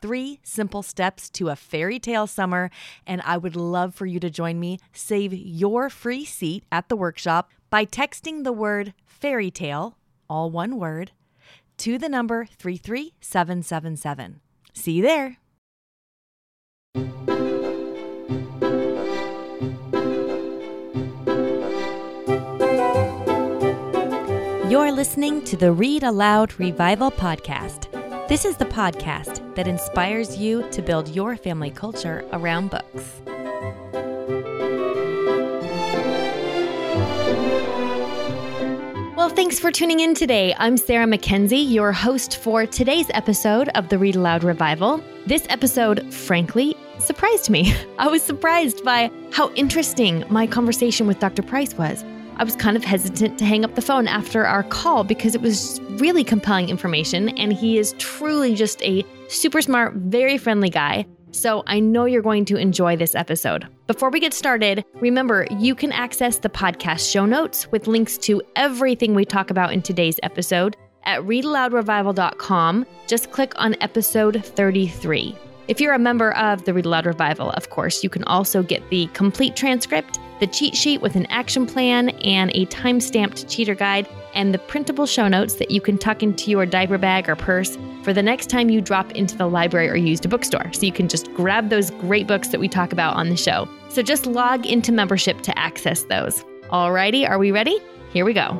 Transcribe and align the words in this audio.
three 0.00 0.40
simple 0.42 0.82
steps 0.82 1.28
to 1.30 1.48
a 1.48 1.56
fairy 1.56 1.98
tale 1.98 2.26
summer, 2.26 2.70
and 3.06 3.20
I 3.24 3.36
would 3.36 3.56
love 3.56 3.94
for 3.94 4.06
you 4.06 4.20
to 4.20 4.30
join 4.30 4.58
me. 4.60 4.78
Save 4.92 5.32
your 5.32 5.90
free 5.90 6.24
seat 6.24 6.64
at 6.70 6.88
the 6.88 6.96
workshop 6.96 7.50
by 7.70 7.84
texting 7.84 8.44
the 8.44 8.52
word 8.52 8.94
fairy 9.04 9.50
tale, 9.50 9.96
all 10.28 10.50
one 10.50 10.78
word, 10.78 11.12
to 11.78 11.98
the 11.98 12.08
number 12.08 12.46
33777. 12.46 14.40
See 14.72 14.92
you 14.92 15.02
there. 15.02 15.36
You're 24.70 24.92
listening 24.92 25.42
to 25.46 25.56
the 25.56 25.72
Read 25.72 26.04
Aloud 26.04 26.54
Revival 26.60 27.10
Podcast. 27.10 27.89
This 28.30 28.44
is 28.44 28.56
the 28.56 28.64
podcast 28.64 29.56
that 29.56 29.66
inspires 29.66 30.36
you 30.36 30.62
to 30.70 30.82
build 30.82 31.08
your 31.08 31.36
family 31.36 31.72
culture 31.72 32.24
around 32.32 32.70
books. 32.70 33.20
Well, 39.16 39.30
thanks 39.30 39.58
for 39.58 39.72
tuning 39.72 39.98
in 39.98 40.14
today. 40.14 40.54
I'm 40.58 40.76
Sarah 40.76 41.06
McKenzie, 41.06 41.68
your 41.68 41.90
host 41.90 42.36
for 42.36 42.66
today's 42.66 43.10
episode 43.14 43.68
of 43.70 43.88
the 43.88 43.98
Read 43.98 44.14
Aloud 44.14 44.44
Revival. 44.44 45.02
This 45.26 45.44
episode, 45.48 46.14
frankly, 46.14 46.76
surprised 47.00 47.50
me. 47.50 47.74
I 47.98 48.06
was 48.06 48.22
surprised 48.22 48.84
by 48.84 49.10
how 49.32 49.50
interesting 49.54 50.22
my 50.30 50.46
conversation 50.46 51.08
with 51.08 51.18
Dr. 51.18 51.42
Price 51.42 51.74
was. 51.74 52.04
I 52.40 52.42
was 52.42 52.56
kind 52.56 52.74
of 52.74 52.82
hesitant 52.82 53.38
to 53.40 53.44
hang 53.44 53.66
up 53.66 53.74
the 53.74 53.82
phone 53.82 54.08
after 54.08 54.46
our 54.46 54.62
call 54.62 55.04
because 55.04 55.34
it 55.34 55.42
was 55.42 55.78
really 55.98 56.24
compelling 56.24 56.70
information, 56.70 57.28
and 57.38 57.52
he 57.52 57.76
is 57.76 57.94
truly 57.98 58.54
just 58.54 58.82
a 58.82 59.04
super 59.28 59.60
smart, 59.60 59.92
very 59.92 60.38
friendly 60.38 60.70
guy. 60.70 61.04
So 61.32 61.62
I 61.66 61.80
know 61.80 62.06
you're 62.06 62.22
going 62.22 62.46
to 62.46 62.56
enjoy 62.56 62.96
this 62.96 63.14
episode. 63.14 63.68
Before 63.86 64.08
we 64.08 64.20
get 64.20 64.32
started, 64.32 64.86
remember 64.94 65.48
you 65.58 65.74
can 65.74 65.92
access 65.92 66.38
the 66.38 66.48
podcast 66.48 67.12
show 67.12 67.26
notes 67.26 67.70
with 67.72 67.86
links 67.86 68.16
to 68.18 68.40
everything 68.56 69.14
we 69.14 69.26
talk 69.26 69.50
about 69.50 69.74
in 69.74 69.82
today's 69.82 70.18
episode 70.22 70.78
at 71.04 71.20
readaloudrevival.com. 71.20 72.86
Just 73.06 73.32
click 73.32 73.52
on 73.56 73.76
episode 73.82 74.42
33. 74.42 75.36
If 75.68 75.78
you're 75.78 75.92
a 75.92 75.98
member 75.98 76.32
of 76.32 76.64
the 76.64 76.72
Read 76.72 76.86
Aloud 76.86 77.04
Revival, 77.04 77.50
of 77.50 77.68
course, 77.68 78.02
you 78.02 78.08
can 78.08 78.24
also 78.24 78.62
get 78.62 78.88
the 78.88 79.08
complete 79.08 79.56
transcript 79.56 80.18
the 80.40 80.46
cheat 80.46 80.74
sheet 80.74 81.02
with 81.02 81.16
an 81.16 81.26
action 81.26 81.66
plan 81.66 82.08
and 82.08 82.50
a 82.54 82.64
time 82.66 82.98
stamped 82.98 83.46
cheater 83.48 83.74
guide, 83.74 84.08
and 84.34 84.54
the 84.54 84.58
printable 84.58 85.06
show 85.06 85.28
notes 85.28 85.56
that 85.56 85.70
you 85.70 85.80
can 85.80 85.98
tuck 85.98 86.22
into 86.22 86.50
your 86.50 86.64
diaper 86.64 86.98
bag 86.98 87.28
or 87.28 87.36
purse 87.36 87.76
for 88.02 88.12
the 88.12 88.22
next 88.22 88.48
time 88.48 88.70
you 88.70 88.80
drop 88.80 89.12
into 89.12 89.36
the 89.36 89.46
library 89.46 89.88
or 89.88 89.96
used 89.96 90.24
a 90.24 90.28
bookstore. 90.28 90.72
So 90.72 90.86
you 90.86 90.92
can 90.92 91.08
just 91.08 91.32
grab 91.34 91.68
those 91.68 91.90
great 91.90 92.26
books 92.26 92.48
that 92.48 92.60
we 92.60 92.68
talk 92.68 92.92
about 92.92 93.16
on 93.16 93.28
the 93.28 93.36
show. 93.36 93.68
So 93.90 94.02
just 94.02 94.26
log 94.26 94.66
into 94.66 94.92
membership 94.92 95.42
to 95.42 95.58
access 95.58 96.04
those. 96.04 96.42
Alrighty, 96.70 97.28
are 97.28 97.38
we 97.38 97.50
ready? 97.50 97.78
Here 98.12 98.24
we 98.24 98.32
go. 98.32 98.56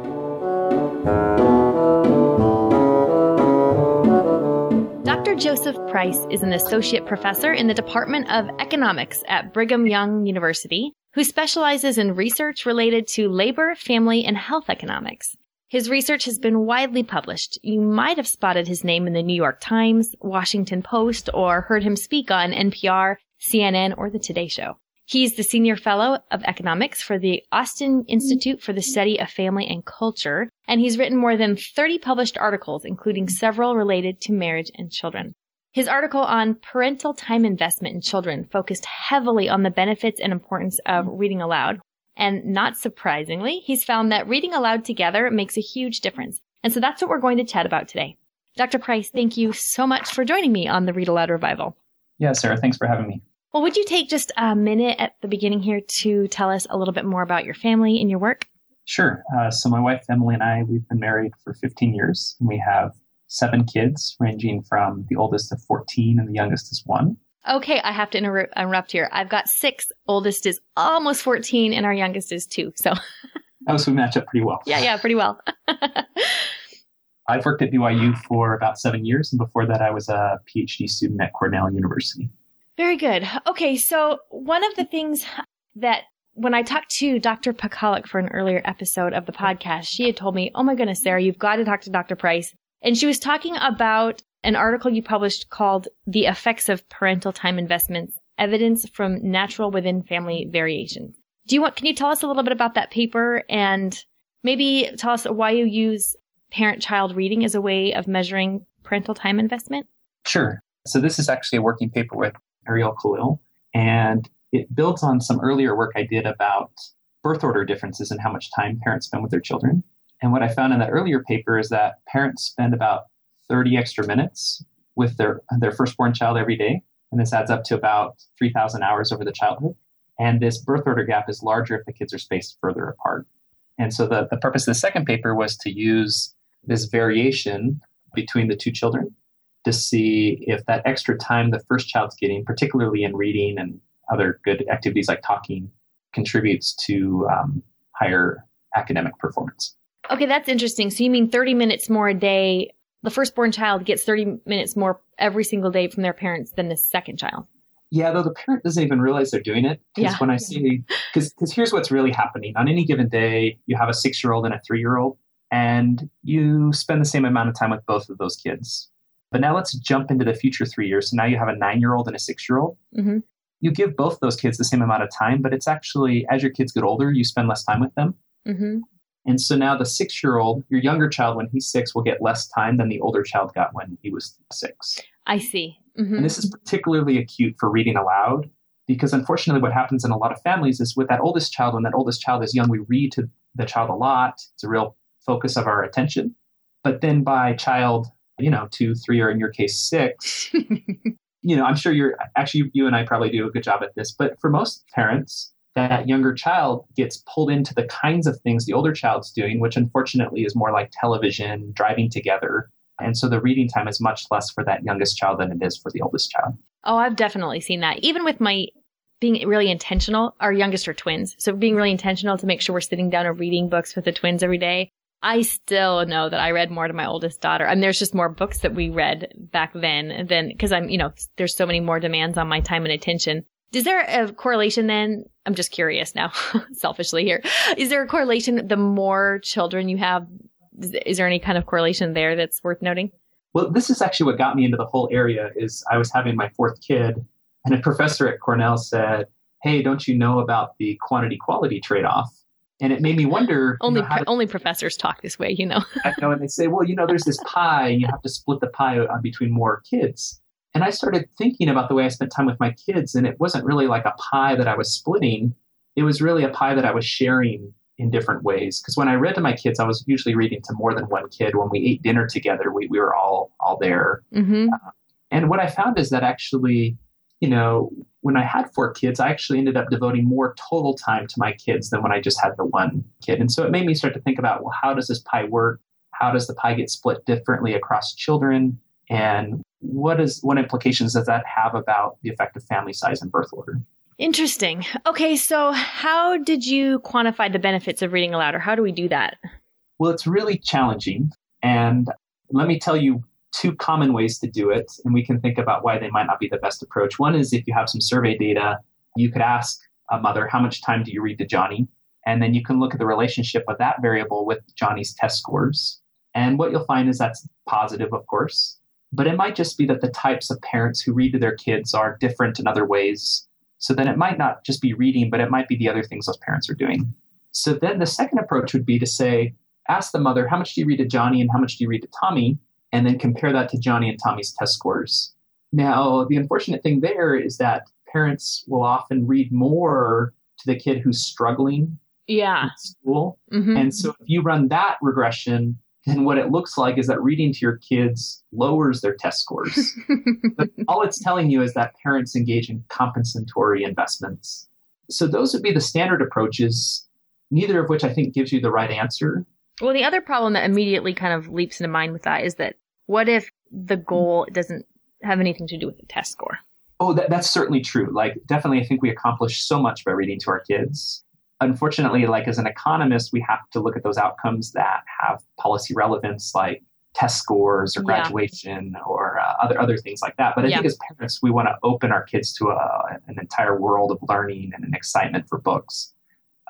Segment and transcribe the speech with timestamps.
[5.05, 5.35] Dr.
[5.35, 10.93] Joseph Price is an associate professor in the Department of Economics at Brigham Young University
[11.15, 15.37] who specializes in research related to labor, family, and health economics.
[15.69, 17.59] His research has been widely published.
[17.63, 21.83] You might have spotted his name in the New York Times, Washington Post, or heard
[21.83, 24.79] him speak on NPR, CNN, or The Today Show.
[25.05, 29.67] He's the Senior Fellow of Economics for the Austin Institute for the Study of Family
[29.67, 34.71] and Culture, and he's written more than 30 published articles, including several related to marriage
[34.77, 35.35] and children.
[35.73, 40.81] His article on parental time investment in children focused heavily on the benefits and importance
[40.85, 41.79] of reading aloud.
[42.17, 46.41] And not surprisingly, he's found that reading aloud together makes a huge difference.
[46.65, 48.17] And so that's what we're going to chat about today.
[48.57, 48.81] Dr.
[48.81, 51.77] Price, thank you so much for joining me on the Read Aloud Revival.
[52.19, 53.23] Yeah, Sarah, thanks for having me.
[53.53, 56.77] Well, would you take just a minute at the beginning here to tell us a
[56.77, 58.47] little bit more about your family and your work?
[58.87, 59.23] Sure.
[59.39, 62.59] Uh, so, my wife Emily and I, we've been married for 15 years, and we
[62.59, 62.93] have
[63.31, 67.17] seven kids, ranging from the oldest of 14 and the youngest is one.
[67.49, 69.09] Okay, I have to inter- interrupt here.
[69.13, 69.91] I've got six.
[70.07, 72.71] Oldest is almost 14, and our youngest is two.
[72.77, 72.93] So,
[73.69, 74.61] oh, so we match up pretty well.
[74.67, 75.41] Yeah, yeah, pretty well.
[77.29, 80.91] I've worked at BYU for about seven years, and before that, I was a PhD
[80.91, 82.29] student at Cornell University.
[82.77, 83.27] Very good.
[83.47, 85.25] Okay, so one of the things
[85.77, 86.03] that
[86.35, 87.53] when I talked to Dr.
[87.53, 91.03] Pakaluk for an earlier episode of the podcast, she had told me, Oh my goodness,
[91.03, 92.17] Sarah, you've got to talk to Dr.
[92.17, 92.55] Price.
[92.83, 97.59] And she was talking about an article you published called The Effects of Parental Time
[97.59, 101.15] Investments Evidence from Natural Within Family Variation.
[101.47, 104.03] Do you want, can you tell us a little bit about that paper and
[104.43, 106.17] maybe tell us why you use
[106.51, 109.87] parent child reading as a way of measuring parental time investment?
[110.27, 110.63] Sure.
[110.87, 112.35] So this is actually a working paper with
[112.67, 113.41] Ariel Kalil,
[113.75, 116.73] and it builds on some earlier work I did about
[117.23, 119.83] birth order differences and how much time parents spend with their children.
[120.23, 123.05] And what I found in that earlier paper is that parents spend about
[123.49, 124.65] 30 extra minutes
[124.97, 126.83] with their, their firstborn child every day.
[127.11, 129.75] And this adds up to about 3,000 hours over the childhood.
[130.19, 133.27] And this birth order gap is larger if the kids are spaced further apart.
[133.79, 136.35] And so the, the purpose of the second paper was to use
[136.65, 137.81] this variation
[138.15, 139.15] between the two children
[139.65, 143.81] to see if that extra time the first child's getting, particularly in reading and
[144.13, 145.71] other good activities like talking,
[146.13, 147.63] contributes to um,
[147.93, 148.45] higher
[148.77, 149.77] academic performance.
[150.11, 150.91] Okay, that's interesting.
[150.91, 152.73] So you mean 30 minutes more a day?
[153.03, 156.77] The firstborn child gets 30 minutes more every single day from their parents than the
[156.77, 157.47] second child.
[157.91, 159.81] Yeah, though the parent doesn't even realize they're doing it.
[159.95, 160.19] Because yeah.
[160.19, 162.55] when I see, because here's what's really happening.
[162.57, 165.17] On any given day, you have a six year old and a three year old,
[165.51, 168.91] and you spend the same amount of time with both of those kids.
[169.33, 171.11] But now let's jump into the future three years.
[171.11, 172.77] So now you have a nine year old and a six year old.
[172.97, 173.19] Mm-hmm.
[173.61, 176.53] you give both those kids the same amount of time, but it's actually as your
[176.53, 178.15] kids get older, you spend less time with them.
[178.47, 178.79] Mm-hmm.
[179.27, 182.23] And so now the six year old, your younger child, when he's six, will get
[182.23, 185.01] less time than the older child got when he was six.
[185.27, 185.79] I see.
[185.99, 186.17] Mm-hmm.
[186.17, 188.49] And this is particularly acute for reading aloud
[188.87, 191.85] because unfortunately, what happens in a lot of families is with that oldest child, when
[191.85, 194.35] that oldest child is young, we read to the child a lot.
[194.55, 196.35] It's a real focus of our attention.
[196.83, 198.09] But then by child,
[198.39, 200.51] you know, two, three, or in your case, six,
[201.43, 203.95] you know, I'm sure you're actually, you and I probably do a good job at
[203.95, 204.13] this.
[204.13, 208.73] But for most parents, that younger child gets pulled into the kinds of things the
[208.73, 212.69] older child's doing, which unfortunately is more like television, driving together.
[213.01, 215.79] And so the reading time is much less for that youngest child than it is
[215.79, 216.55] for the oldest child.
[216.85, 218.01] Oh, I've definitely seen that.
[218.01, 218.67] Even with my
[219.21, 221.37] being really intentional, our youngest are twins.
[221.39, 224.13] So being really intentional to make sure we're sitting down and reading books with the
[224.13, 224.91] twins every day.
[225.23, 227.67] I still know that I read more to my oldest daughter.
[227.67, 230.97] I mean, there's just more books that we read back then than, because I'm, you
[230.97, 233.45] know, there's so many more demands on my time and attention.
[233.73, 235.25] Is there a correlation then?
[235.47, 236.33] I'm just curious now,
[236.73, 237.43] selfishly here.
[237.77, 238.67] Is there a correlation?
[238.67, 240.27] The more children you have,
[240.81, 243.11] is there any kind of correlation there that's worth noting?
[243.53, 245.51] Well, this is actually what got me into the whole area.
[245.57, 247.25] Is I was having my fourth kid,
[247.65, 249.27] and a professor at Cornell said,
[249.63, 252.31] "Hey, don't you know about the quantity quality trade off?"
[252.81, 253.77] And it made me wonder.
[253.81, 255.83] Only you know, only professors talk this way, you know.
[256.05, 258.29] I know, and they say, "Well, you know, there's this pie, and you have to
[258.29, 260.40] split the pie uh, between more kids."
[260.75, 263.41] And I started thinking about the way I spent time with my kids, and it
[263.41, 265.55] wasn't really like a pie that I was splitting.
[265.97, 268.81] It was really a pie that I was sharing in different ways.
[268.81, 271.29] Because when I read to my kids, I was usually reading to more than one
[271.29, 271.57] kid.
[271.57, 274.23] When we ate dinner together, we, we were all all there.
[274.35, 274.73] Mm-hmm.
[274.73, 274.91] Uh,
[275.31, 276.97] and what I found is that actually,
[277.41, 277.91] you know,
[278.23, 281.53] when I had four kids, I actually ended up devoting more total time to my
[281.53, 283.41] kids than when I just had the one kid.
[283.41, 285.81] And so it made me start to think about, well, how does this pie work?
[286.13, 288.79] How does the pie get split differently across children?
[289.11, 293.31] And what is what implications does that have about the effect of family size and
[293.31, 293.81] birth order?
[294.19, 294.85] Interesting.
[295.07, 298.93] Okay, so how did you quantify the benefits of reading aloud, or how do we
[298.93, 299.39] do that?
[299.99, 301.33] Well, it's really challenging.
[301.63, 302.09] And
[302.51, 305.85] let me tell you two common ways to do it, and we can think about
[305.85, 307.19] why they might not be the best approach.
[307.19, 308.79] One is if you have some survey data,
[309.17, 309.81] you could ask
[310.11, 311.89] a mother, How much time do you read to Johnny?
[312.27, 316.01] And then you can look at the relationship of that variable with Johnny's test scores.
[316.35, 318.79] And what you'll find is that's positive, of course.
[319.13, 321.95] But it might just be that the types of parents who read to their kids
[321.95, 323.49] are different in other ways
[323.81, 326.27] so then it might not just be reading, but it might be the other things
[326.27, 327.15] those parents are doing.
[327.51, 329.55] So then the second approach would be to say,
[329.89, 331.89] ask the mother, how much do you read to Johnny and how much do you
[331.89, 332.59] read to Tommy?
[332.93, 335.33] And then compare that to Johnny and Tommy's test scores.
[335.73, 340.99] Now, the unfortunate thing there is that parents will often read more to the kid
[340.99, 342.65] who's struggling yeah.
[342.65, 343.39] in school.
[343.51, 343.77] Mm-hmm.
[343.79, 345.79] And so if you run that regression,
[346.11, 349.95] then what it looks like is that reading to your kids lowers their test scores.
[350.57, 354.69] but all it's telling you is that parents engage in compensatory investments.
[355.09, 357.07] So those would be the standard approaches,
[357.51, 359.45] neither of which I think gives you the right answer.
[359.81, 362.77] Well, the other problem that immediately kind of leaps into mind with that is that
[363.07, 364.87] what if the goal doesn't
[365.23, 366.59] have anything to do with the test score?
[367.01, 368.11] Oh, that, that's certainly true.
[368.13, 371.25] Like, definitely, I think we accomplish so much by reading to our kids
[371.61, 375.95] unfortunately, like as an economist, we have to look at those outcomes that have policy
[375.95, 376.83] relevance, like
[377.15, 379.03] test scores or graduation yeah.
[379.03, 380.55] or uh, other other things like that.
[380.55, 380.77] But I yeah.
[380.77, 384.19] think as parents, we want to open our kids to a, an entire world of
[384.29, 386.13] learning and an excitement for books,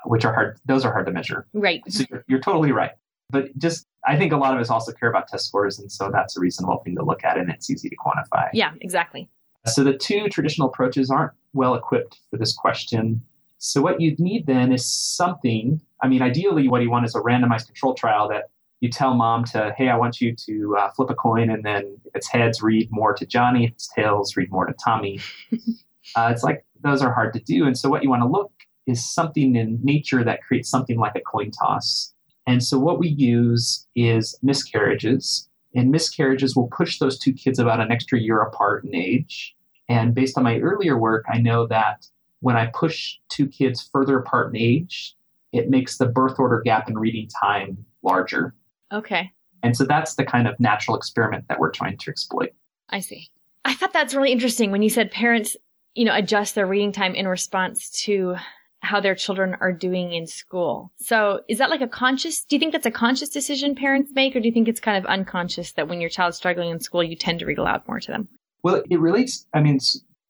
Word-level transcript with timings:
which 0.05 0.25
are 0.25 0.33
hard. 0.33 0.59
Those 0.65 0.85
are 0.85 0.91
hard 0.91 1.05
to 1.05 1.11
measure. 1.11 1.47
Right. 1.53 1.81
So 1.87 2.05
you're, 2.09 2.25
you're 2.27 2.39
totally 2.39 2.71
right. 2.71 2.91
But 3.29 3.57
just 3.57 3.85
I 4.05 4.17
think 4.17 4.33
a 4.33 4.37
lot 4.37 4.53
of 4.53 4.59
us 4.59 4.69
also 4.69 4.91
care 4.91 5.09
about 5.09 5.27
test 5.27 5.45
scores, 5.45 5.79
and 5.79 5.91
so 5.91 6.09
that's 6.11 6.35
a 6.35 6.39
reasonable 6.39 6.81
thing 6.83 6.95
to 6.95 7.03
look 7.03 7.23
at, 7.23 7.37
and 7.37 7.49
it's 7.49 7.69
easy 7.69 7.89
to 7.89 7.95
quantify. 7.95 8.49
Yeah, 8.51 8.73
exactly. 8.81 9.29
So 9.67 9.83
the 9.83 9.93
two 9.93 10.27
traditional 10.27 10.69
approaches 10.69 11.11
aren't 11.11 11.33
well 11.53 11.75
equipped 11.75 12.19
for 12.31 12.37
this 12.37 12.53
question. 12.53 13.21
So 13.63 13.79
what 13.79 14.01
you'd 14.01 14.19
need 14.19 14.47
then 14.47 14.73
is 14.73 14.83
something. 14.91 15.79
I 16.01 16.07
mean, 16.07 16.23
ideally, 16.23 16.67
what 16.67 16.81
you 16.81 16.89
want 16.89 17.05
is 17.05 17.13
a 17.13 17.19
randomized 17.19 17.67
control 17.67 17.93
trial 17.93 18.27
that 18.29 18.49
you 18.79 18.89
tell 18.89 19.13
mom 19.13 19.43
to, 19.45 19.71
hey, 19.77 19.89
I 19.89 19.97
want 19.97 20.19
you 20.19 20.35
to 20.35 20.75
uh, 20.79 20.89
flip 20.89 21.11
a 21.11 21.13
coin, 21.13 21.51
and 21.51 21.63
then 21.63 21.99
if 22.05 22.15
it's 22.15 22.27
heads, 22.27 22.63
read 22.63 22.89
more 22.91 23.13
to 23.13 23.23
Johnny. 23.23 23.65
If 23.65 23.73
it's 23.73 23.87
tails, 23.95 24.35
read 24.35 24.51
more 24.51 24.65
to 24.65 24.73
Tommy. 24.83 25.19
uh, 26.15 26.29
it's 26.31 26.41
like 26.41 26.65
those 26.83 27.03
are 27.03 27.13
hard 27.13 27.33
to 27.33 27.39
do, 27.39 27.67
and 27.67 27.77
so 27.77 27.87
what 27.87 28.01
you 28.01 28.09
want 28.09 28.23
to 28.23 28.27
look 28.27 28.51
is 28.87 29.07
something 29.07 29.55
in 29.55 29.79
nature 29.83 30.23
that 30.23 30.41
creates 30.41 30.67
something 30.67 30.97
like 30.97 31.15
a 31.15 31.21
coin 31.21 31.51
toss. 31.51 32.15
And 32.47 32.63
so 32.63 32.79
what 32.79 32.97
we 32.97 33.09
use 33.09 33.87
is 33.95 34.35
miscarriages, 34.41 35.47
and 35.75 35.91
miscarriages 35.91 36.55
will 36.55 36.67
push 36.69 36.97
those 36.97 37.19
two 37.19 37.31
kids 37.31 37.59
about 37.59 37.79
an 37.79 37.91
extra 37.91 38.19
year 38.19 38.41
apart 38.41 38.85
in 38.85 38.95
age. 38.95 39.55
And 39.87 40.15
based 40.15 40.35
on 40.35 40.45
my 40.45 40.57
earlier 40.57 40.97
work, 40.97 41.25
I 41.31 41.37
know 41.37 41.67
that 41.67 42.07
when 42.41 42.57
I 42.57 42.67
push 42.73 43.15
two 43.29 43.47
kids 43.47 43.89
further 43.91 44.19
apart 44.19 44.53
in 44.53 44.61
age, 44.61 45.15
it 45.53 45.69
makes 45.69 45.97
the 45.97 46.05
birth 46.05 46.37
order 46.37 46.61
gap 46.63 46.89
in 46.89 46.97
reading 46.97 47.29
time 47.41 47.77
larger. 48.03 48.53
Okay. 48.91 49.31
And 49.63 49.77
so 49.77 49.85
that's 49.85 50.15
the 50.15 50.25
kind 50.25 50.47
of 50.47 50.59
natural 50.59 50.97
experiment 50.97 51.45
that 51.47 51.59
we're 51.59 51.71
trying 51.71 51.97
to 51.97 52.09
exploit. 52.09 52.49
I 52.89 52.99
see. 52.99 53.29
I 53.63 53.75
thought 53.75 53.93
that's 53.93 54.15
really 54.15 54.31
interesting 54.31 54.71
when 54.71 54.81
you 54.81 54.89
said 54.89 55.11
parents, 55.11 55.55
you 55.93 56.03
know, 56.03 56.15
adjust 56.15 56.55
their 56.55 56.65
reading 56.65 56.91
time 56.91 57.13
in 57.13 57.27
response 57.27 57.89
to 58.03 58.35
how 58.79 58.99
their 58.99 59.13
children 59.13 59.55
are 59.61 59.71
doing 59.71 60.13
in 60.13 60.25
school. 60.25 60.91
So 60.97 61.41
is 61.47 61.59
that 61.59 61.69
like 61.69 61.81
a 61.81 61.87
conscious, 61.87 62.43
do 62.43 62.55
you 62.55 62.59
think 62.59 62.73
that's 62.73 62.87
a 62.87 62.91
conscious 62.91 63.29
decision 63.29 63.75
parents 63.75 64.11
make, 64.15 64.35
or 64.35 64.39
do 64.39 64.47
you 64.47 64.51
think 64.51 64.67
it's 64.67 64.79
kind 64.79 64.97
of 64.97 65.05
unconscious 65.05 65.73
that 65.73 65.87
when 65.87 66.01
your 66.01 66.09
child's 66.09 66.37
struggling 66.37 66.71
in 66.71 66.79
school, 66.79 67.03
you 67.03 67.15
tend 67.15 67.39
to 67.39 67.45
read 67.45 67.59
aloud 67.59 67.83
more 67.87 67.99
to 67.99 68.11
them? 68.11 68.27
Well, 68.63 68.81
it 68.89 68.99
relates, 68.99 69.45
I 69.53 69.61
mean, 69.61 69.77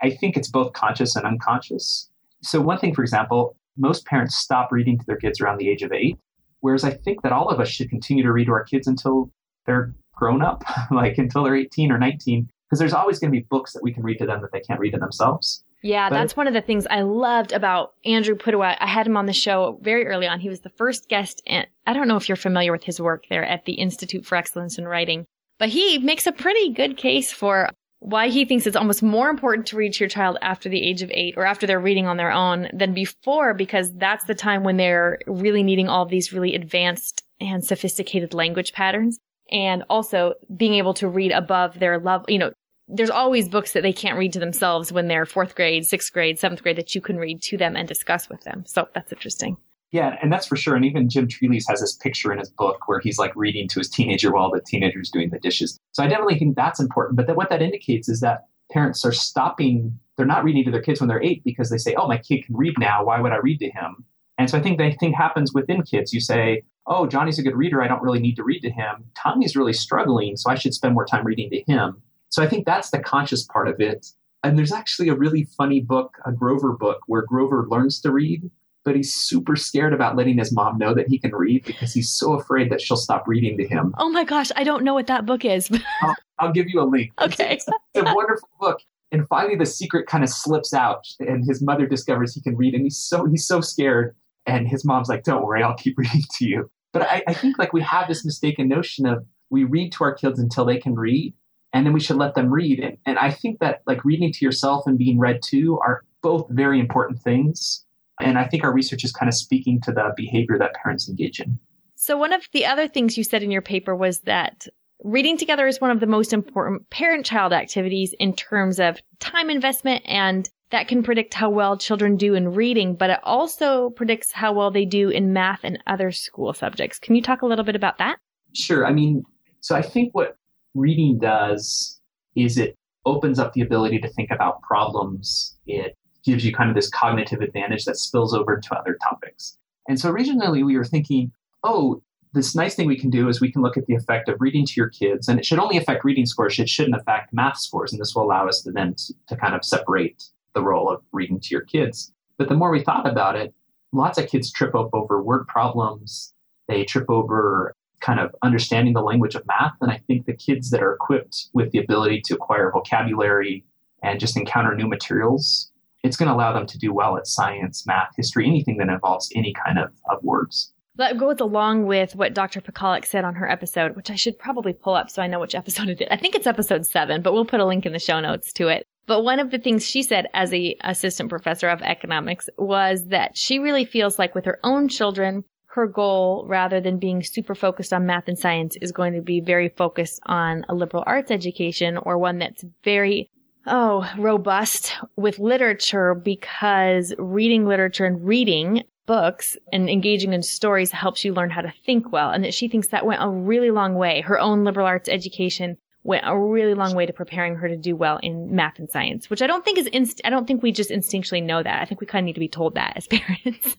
I 0.01 0.09
think 0.09 0.35
it's 0.35 0.49
both 0.49 0.73
conscious 0.73 1.15
and 1.15 1.25
unconscious. 1.25 2.09
So, 2.41 2.59
one 2.59 2.79
thing, 2.79 2.93
for 2.93 3.01
example, 3.01 3.55
most 3.77 4.05
parents 4.05 4.37
stop 4.37 4.71
reading 4.71 4.97
to 4.97 5.05
their 5.05 5.17
kids 5.17 5.39
around 5.39 5.57
the 5.57 5.69
age 5.69 5.83
of 5.83 5.91
eight, 5.91 6.17
whereas 6.61 6.83
I 6.83 6.91
think 6.91 7.21
that 7.21 7.31
all 7.31 7.49
of 7.49 7.59
us 7.59 7.69
should 7.69 7.89
continue 7.89 8.23
to 8.23 8.31
read 8.31 8.45
to 8.45 8.51
our 8.51 8.63
kids 8.63 8.87
until 8.87 9.31
they're 9.65 9.93
grown 10.15 10.41
up, 10.41 10.63
like 10.91 11.17
until 11.17 11.43
they're 11.43 11.55
18 11.55 11.91
or 11.91 11.97
19, 11.97 12.49
because 12.67 12.79
there's 12.79 12.93
always 12.93 13.19
going 13.19 13.31
to 13.31 13.37
be 13.37 13.45
books 13.49 13.73
that 13.73 13.83
we 13.83 13.93
can 13.93 14.03
read 14.03 14.17
to 14.19 14.25
them 14.25 14.41
that 14.41 14.51
they 14.51 14.59
can't 14.61 14.79
read 14.79 14.91
to 14.91 14.99
themselves. 14.99 15.63
Yeah, 15.83 16.09
but, 16.09 16.15
that's 16.15 16.37
one 16.37 16.47
of 16.47 16.53
the 16.53 16.61
things 16.61 16.85
I 16.89 17.01
loved 17.01 17.51
about 17.51 17.93
Andrew 18.05 18.35
Pudewa. 18.35 18.77
I 18.79 18.87
had 18.87 19.07
him 19.07 19.17
on 19.17 19.25
the 19.25 19.33
show 19.33 19.79
very 19.81 20.05
early 20.05 20.27
on. 20.27 20.39
He 20.39 20.49
was 20.49 20.61
the 20.61 20.69
first 20.69 21.09
guest, 21.09 21.41
and 21.47 21.65
I 21.87 21.93
don't 21.93 22.07
know 22.07 22.17
if 22.17 22.29
you're 22.29 22.35
familiar 22.35 22.71
with 22.71 22.83
his 22.83 23.01
work 23.01 23.25
there 23.29 23.43
at 23.43 23.65
the 23.65 23.73
Institute 23.73 24.25
for 24.25 24.35
Excellence 24.35 24.77
in 24.77 24.87
Writing, 24.87 25.25
but 25.57 25.69
he 25.69 25.97
makes 25.97 26.27
a 26.27 26.31
pretty 26.31 26.71
good 26.71 26.97
case 26.97 27.31
for 27.31 27.69
why 28.01 28.29
he 28.29 28.45
thinks 28.45 28.65
it's 28.65 28.75
almost 28.75 29.03
more 29.03 29.29
important 29.29 29.67
to 29.67 29.77
read 29.77 29.93
to 29.93 29.99
your 29.99 30.09
child 30.09 30.35
after 30.41 30.67
the 30.67 30.81
age 30.81 31.03
of 31.03 31.11
eight 31.13 31.35
or 31.37 31.45
after 31.45 31.67
they're 31.67 31.79
reading 31.79 32.07
on 32.07 32.17
their 32.17 32.31
own 32.31 32.67
than 32.73 32.95
before, 32.95 33.53
because 33.53 33.93
that's 33.93 34.25
the 34.25 34.33
time 34.33 34.63
when 34.63 34.77
they're 34.77 35.19
really 35.27 35.61
needing 35.61 35.87
all 35.87 36.07
these 36.07 36.33
really 36.33 36.55
advanced 36.55 37.23
and 37.39 37.63
sophisticated 37.63 38.33
language 38.33 38.73
patterns. 38.73 39.19
And 39.51 39.83
also 39.87 40.33
being 40.57 40.73
able 40.73 40.95
to 40.95 41.07
read 41.07 41.31
above 41.31 41.77
their 41.77 41.99
level, 41.99 42.25
you 42.27 42.39
know, 42.39 42.51
there's 42.87 43.11
always 43.11 43.47
books 43.47 43.73
that 43.73 43.83
they 43.83 43.93
can't 43.93 44.17
read 44.17 44.33
to 44.33 44.39
themselves 44.39 44.91
when 44.91 45.07
they're 45.07 45.27
fourth 45.27 45.53
grade, 45.53 45.85
sixth 45.85 46.11
grade, 46.11 46.39
seventh 46.39 46.63
grade 46.63 46.77
that 46.77 46.95
you 46.95 47.01
can 47.01 47.17
read 47.17 47.43
to 47.43 47.57
them 47.57 47.75
and 47.75 47.87
discuss 47.87 48.29
with 48.29 48.41
them. 48.41 48.63
So 48.65 48.87
that's 48.95 49.11
interesting. 49.11 49.57
Yeah, 49.91 50.15
and 50.21 50.31
that's 50.31 50.47
for 50.47 50.55
sure. 50.55 50.75
And 50.75 50.85
even 50.85 51.09
Jim 51.09 51.27
Trelease 51.27 51.65
has 51.67 51.81
this 51.81 51.95
picture 51.95 52.31
in 52.31 52.39
his 52.39 52.49
book 52.49 52.87
where 52.87 52.99
he's 52.99 53.19
like 53.19 53.35
reading 53.35 53.67
to 53.69 53.79
his 53.79 53.89
teenager 53.89 54.31
while 54.31 54.49
the 54.49 54.61
teenager's 54.61 55.11
doing 55.11 55.29
the 55.29 55.39
dishes. 55.39 55.77
So 55.91 56.03
I 56.03 56.07
definitely 56.07 56.39
think 56.39 56.55
that's 56.55 56.79
important. 56.79 57.17
But 57.17 57.27
that 57.27 57.35
what 57.35 57.49
that 57.49 57.61
indicates 57.61 58.07
is 58.07 58.21
that 58.21 58.47
parents 58.71 59.03
are 59.03 59.11
stopping, 59.11 59.99
they're 60.15 60.25
not 60.25 60.45
reading 60.45 60.63
to 60.63 60.71
their 60.71 60.81
kids 60.81 61.01
when 61.01 61.09
they're 61.09 61.21
eight 61.21 61.43
because 61.43 61.69
they 61.69 61.77
say, 61.77 61.93
oh, 61.95 62.07
my 62.07 62.17
kid 62.17 62.45
can 62.45 62.55
read 62.55 62.75
now. 62.79 63.03
Why 63.03 63.19
would 63.19 63.33
I 63.33 63.37
read 63.37 63.59
to 63.59 63.69
him? 63.69 64.05
And 64.37 64.49
so 64.49 64.57
I 64.57 64.61
think 64.61 64.77
that 64.77 64.97
thing 64.97 65.11
happens 65.11 65.53
within 65.53 65.83
kids. 65.83 66.13
You 66.13 66.21
say, 66.21 66.63
oh, 66.87 67.05
Johnny's 67.05 67.37
a 67.37 67.43
good 67.43 67.57
reader. 67.57 67.81
I 67.81 67.87
don't 67.89 68.01
really 68.01 68.21
need 68.21 68.35
to 68.37 68.43
read 68.43 68.61
to 68.61 68.71
him. 68.71 69.03
Tommy's 69.21 69.57
really 69.57 69.73
struggling, 69.73 70.37
so 70.37 70.49
I 70.49 70.55
should 70.55 70.73
spend 70.73 70.93
more 70.93 71.05
time 71.05 71.25
reading 71.25 71.49
to 71.49 71.61
him. 71.67 72.01
So 72.29 72.41
I 72.41 72.47
think 72.47 72.65
that's 72.65 72.91
the 72.91 72.99
conscious 72.99 73.43
part 73.43 73.67
of 73.67 73.81
it. 73.81 74.07
And 74.41 74.57
there's 74.57 74.71
actually 74.71 75.09
a 75.09 75.15
really 75.15 75.43
funny 75.57 75.81
book, 75.81 76.17
a 76.25 76.31
Grover 76.31 76.71
book, 76.71 77.01
where 77.07 77.23
Grover 77.23 77.67
learns 77.69 77.99
to 78.01 78.11
read 78.11 78.49
but 78.83 78.95
he's 78.95 79.13
super 79.13 79.55
scared 79.55 79.93
about 79.93 80.15
letting 80.15 80.37
his 80.37 80.51
mom 80.51 80.77
know 80.77 80.93
that 80.93 81.07
he 81.07 81.19
can 81.19 81.31
read 81.31 81.63
because 81.65 81.93
he's 81.93 82.09
so 82.09 82.33
afraid 82.33 82.71
that 82.71 82.81
she'll 82.81 82.97
stop 82.97 83.27
reading 83.27 83.57
to 83.57 83.67
him. 83.67 83.93
Oh 83.97 84.09
my 84.09 84.23
gosh, 84.23 84.51
I 84.55 84.63
don't 84.63 84.83
know 84.83 84.93
what 84.93 85.07
that 85.07 85.25
book 85.25 85.45
is. 85.45 85.69
I'll, 86.01 86.15
I'll, 86.39 86.51
give 86.51 86.67
you 86.67 86.81
a 86.81 86.85
link. 86.85 87.11
Okay. 87.21 87.53
It's, 87.53 87.67
it's 87.93 88.09
a 88.09 88.13
wonderful 88.15 88.49
book. 88.59 88.79
And 89.11 89.27
finally 89.27 89.55
the 89.55 89.65
secret 89.65 90.07
kind 90.07 90.23
of 90.23 90.29
slips 90.29 90.73
out 90.73 91.05
and 91.19 91.45
his 91.45 91.61
mother 91.61 91.85
discovers 91.85 92.33
he 92.33 92.41
can 92.41 92.55
read 92.55 92.73
and 92.73 92.83
he's 92.83 92.97
so 92.97 93.25
he's 93.25 93.45
so 93.45 93.61
scared. 93.61 94.15
And 94.47 94.67
his 94.67 94.83
mom's 94.83 95.09
like, 95.09 95.23
Don't 95.23 95.45
worry, 95.45 95.61
I'll 95.61 95.75
keep 95.75 95.97
reading 95.97 96.21
to 96.37 96.45
you. 96.45 96.71
But 96.93 97.03
I, 97.03 97.23
I 97.27 97.33
think 97.33 97.57
like 97.57 97.73
we 97.73 97.81
have 97.81 98.07
this 98.07 98.25
mistaken 98.25 98.67
notion 98.67 99.05
of 99.05 99.25
we 99.49 99.63
read 99.63 99.91
to 99.93 100.03
our 100.05 100.13
kids 100.13 100.39
until 100.39 100.65
they 100.65 100.77
can 100.77 100.95
read 100.95 101.33
and 101.73 101.85
then 101.85 101.93
we 101.93 101.99
should 101.99 102.17
let 102.17 102.35
them 102.35 102.51
read. 102.51 102.79
And, 102.79 102.97
and 103.05 103.19
I 103.19 103.31
think 103.31 103.59
that 103.59 103.81
like 103.85 104.03
reading 104.03 104.31
to 104.31 104.45
yourself 104.45 104.87
and 104.87 104.97
being 104.97 105.19
read 105.19 105.41
to 105.43 105.79
are 105.79 106.03
both 106.21 106.47
very 106.49 106.79
important 106.79 107.19
things 107.21 107.85
and 108.21 108.37
I 108.37 108.45
think 108.45 108.63
our 108.63 108.73
research 108.73 109.03
is 109.03 109.11
kind 109.11 109.29
of 109.29 109.35
speaking 109.35 109.81
to 109.81 109.91
the 109.91 110.11
behavior 110.15 110.57
that 110.59 110.73
parents 110.73 111.09
engage 111.09 111.39
in. 111.39 111.59
So, 111.95 112.17
one 112.17 112.33
of 112.33 112.43
the 112.53 112.65
other 112.65 112.87
things 112.87 113.17
you 113.17 113.23
said 113.23 113.43
in 113.43 113.51
your 113.51 113.61
paper 113.61 113.95
was 113.95 114.19
that 114.21 114.67
reading 115.03 115.37
together 115.37 115.67
is 115.67 115.81
one 115.81 115.91
of 115.91 115.99
the 115.99 116.07
most 116.07 116.33
important 116.33 116.89
parent 116.89 117.25
child 117.25 117.53
activities 117.53 118.13
in 118.19 118.33
terms 118.33 118.79
of 118.79 118.99
time 119.19 119.49
investment 119.49 120.03
and 120.05 120.49
that 120.71 120.87
can 120.87 121.03
predict 121.03 121.33
how 121.33 121.49
well 121.49 121.77
children 121.77 122.15
do 122.15 122.33
in 122.33 122.53
reading, 122.53 122.95
but 122.95 123.09
it 123.09 123.19
also 123.23 123.89
predicts 123.91 124.31
how 124.31 124.53
well 124.53 124.71
they 124.71 124.85
do 124.85 125.09
in 125.09 125.33
math 125.33 125.59
and 125.63 125.77
other 125.85 126.11
school 126.11 126.53
subjects. 126.53 126.97
Can 126.97 127.13
you 127.13 127.21
talk 127.21 127.41
a 127.41 127.45
little 127.45 127.65
bit 127.65 127.75
about 127.75 127.97
that? 127.97 128.17
Sure. 128.53 128.85
I 128.85 128.93
mean, 128.93 129.23
so 129.59 129.75
I 129.75 129.81
think 129.81 130.15
what 130.15 130.37
reading 130.73 131.19
does 131.19 131.99
is 132.35 132.57
it 132.57 132.75
opens 133.05 133.37
up 133.37 133.53
the 133.53 133.61
ability 133.61 133.99
to 133.99 134.07
think 134.09 134.31
about 134.31 134.61
problems. 134.61 135.57
It 135.65 135.97
gives 136.23 136.45
you 136.45 136.53
kind 136.53 136.69
of 136.69 136.75
this 136.75 136.89
cognitive 136.89 137.41
advantage 137.41 137.85
that 137.85 137.97
spills 137.97 138.33
over 138.33 138.59
to 138.59 138.75
other 138.75 138.97
topics. 139.03 139.57
And 139.87 139.99
so 139.99 140.09
originally 140.09 140.63
we 140.63 140.77
were 140.77 140.85
thinking, 140.85 141.31
oh, 141.63 142.01
this 142.33 142.55
nice 142.55 142.75
thing 142.75 142.87
we 142.87 142.99
can 142.99 143.09
do 143.09 143.27
is 143.27 143.41
we 143.41 143.51
can 143.51 143.61
look 143.61 143.77
at 143.77 143.87
the 143.87 143.95
effect 143.95 144.29
of 144.29 144.39
reading 144.39 144.65
to 144.65 144.73
your 144.77 144.87
kids, 144.89 145.27
and 145.27 145.37
it 145.37 145.45
should 145.45 145.59
only 145.59 145.77
affect 145.77 146.05
reading 146.05 146.25
scores. 146.25 146.57
It 146.59 146.69
shouldn't 146.69 146.95
affect 146.95 147.33
math 147.33 147.57
scores. 147.57 147.91
And 147.91 147.99
this 147.99 148.15
will 148.15 148.23
allow 148.23 148.47
us 148.47 148.61
to 148.61 148.71
then 148.71 148.95
to, 149.27 149.35
kind 149.35 149.53
of 149.53 149.65
separate 149.65 150.23
the 150.53 150.61
role 150.61 150.89
of 150.89 151.01
reading 151.11 151.39
to 151.41 151.49
your 151.49 151.61
kids. 151.61 152.13
But 152.37 152.47
the 152.47 152.55
more 152.55 152.71
we 152.71 152.83
thought 152.83 153.07
about 153.07 153.35
it, 153.35 153.53
lots 153.91 154.17
of 154.17 154.29
kids 154.29 154.51
trip 154.51 154.75
up 154.75 154.89
over 154.93 155.21
word 155.21 155.47
problems. 155.47 156.33
They 156.67 156.85
trip 156.85 157.09
over 157.09 157.75
kind 157.99 158.19
of 158.19 158.33
understanding 158.41 158.93
the 158.93 159.01
language 159.01 159.35
of 159.35 159.45
math. 159.45 159.73
And 159.81 159.91
I 159.91 160.01
think 160.07 160.25
the 160.25 160.33
kids 160.33 160.71
that 160.71 160.81
are 160.81 160.93
equipped 160.93 161.49
with 161.53 161.71
the 161.71 161.79
ability 161.79 162.21
to 162.25 162.35
acquire 162.35 162.71
vocabulary 162.71 163.65
and 164.03 164.19
just 164.19 164.37
encounter 164.37 164.75
new 164.75 164.87
materials 164.87 165.70
it's 166.03 166.17
going 166.17 166.27
to 166.27 166.35
allow 166.35 166.53
them 166.53 166.65
to 166.67 166.77
do 166.77 166.93
well 166.93 167.17
at 167.17 167.27
science, 167.27 167.85
math, 167.85 168.15
history, 168.15 168.47
anything 168.47 168.77
that 168.77 168.89
involves 168.89 169.29
any 169.35 169.53
kind 169.53 169.77
of, 169.77 169.91
of 170.09 170.23
words. 170.23 170.73
That 170.95 171.17
goes 171.17 171.39
along 171.39 171.85
with 171.85 172.15
what 172.15 172.33
Dr. 172.33 172.59
Pakaluk 172.59 173.05
said 173.05 173.23
on 173.23 173.35
her 173.35 173.49
episode, 173.49 173.95
which 173.95 174.11
I 174.11 174.15
should 174.15 174.37
probably 174.37 174.73
pull 174.73 174.93
up 174.93 175.09
so 175.09 175.21
I 175.21 175.27
know 175.27 175.39
which 175.39 175.55
episode 175.55 175.89
it 175.89 176.01
is. 176.01 176.07
I 176.11 176.17
think 176.17 176.35
it's 176.35 176.47
episode 176.47 176.85
seven, 176.85 177.21
but 177.21 177.33
we'll 177.33 177.45
put 177.45 177.59
a 177.59 177.65
link 177.65 177.85
in 177.85 177.93
the 177.93 177.99
show 177.99 178.19
notes 178.19 178.51
to 178.53 178.67
it. 178.67 178.85
But 179.07 179.23
one 179.23 179.39
of 179.39 179.51
the 179.51 179.57
things 179.57 179.85
she 179.85 180.03
said 180.03 180.27
as 180.33 180.53
a 180.53 180.75
assistant 180.81 181.29
professor 181.29 181.69
of 181.69 181.81
economics 181.81 182.49
was 182.57 183.05
that 183.07 183.37
she 183.37 183.59
really 183.59 183.85
feels 183.85 184.19
like 184.19 184.35
with 184.35 184.45
her 184.45 184.59
own 184.63 184.89
children, 184.89 185.43
her 185.67 185.87
goal, 185.87 186.45
rather 186.47 186.81
than 186.81 186.99
being 186.99 187.23
super 187.23 187.55
focused 187.55 187.93
on 187.93 188.05
math 188.05 188.27
and 188.27 188.37
science, 188.37 188.75
is 188.81 188.91
going 188.91 189.13
to 189.13 189.21
be 189.21 189.39
very 189.39 189.69
focused 189.69 190.19
on 190.25 190.65
a 190.69 190.75
liberal 190.75 191.03
arts 191.07 191.31
education 191.31 191.97
or 191.97 192.17
one 192.17 192.37
that's 192.39 192.65
very 192.83 193.29
oh, 193.67 194.09
robust 194.17 194.95
with 195.15 195.39
literature 195.39 196.15
because 196.15 197.13
reading 197.17 197.65
literature 197.65 198.05
and 198.05 198.25
reading 198.25 198.83
books 199.05 199.57
and 199.73 199.89
engaging 199.89 200.33
in 200.33 200.43
stories 200.43 200.91
helps 200.91 201.25
you 201.25 201.33
learn 201.33 201.49
how 201.49 201.61
to 201.61 201.73
think 201.85 202.11
well. 202.11 202.31
And 202.31 202.43
that 202.43 202.53
she 202.53 202.67
thinks 202.67 202.89
that 202.89 203.05
went 203.05 203.21
a 203.21 203.29
really 203.29 203.71
long 203.71 203.95
way. 203.95 204.21
Her 204.21 204.39
own 204.39 204.63
liberal 204.63 204.87
arts 204.87 205.09
education 205.09 205.77
went 206.03 206.23
a 206.25 206.37
really 206.37 206.73
long 206.73 206.95
way 206.95 207.05
to 207.05 207.13
preparing 207.13 207.55
her 207.55 207.67
to 207.67 207.77
do 207.77 207.95
well 207.95 208.19
in 208.23 208.55
math 208.55 208.79
and 208.79 208.89
science, 208.89 209.29
which 209.29 209.41
I 209.41 209.47
don't 209.47 209.63
think 209.63 209.77
is 209.77 209.87
inst- 209.87 210.21
I 210.25 210.29
don't 210.29 210.47
think 210.47 210.63
we 210.63 210.71
just 210.71 210.89
instinctually 210.89 211.43
know 211.43 211.61
that. 211.61 211.81
I 211.81 211.85
think 211.85 212.01
we 212.01 212.07
kind 212.07 212.23
of 212.23 212.27
need 212.27 212.33
to 212.33 212.39
be 212.39 212.47
told 212.47 212.75
that 212.75 212.93
as 212.95 213.07
parents. 213.11 213.77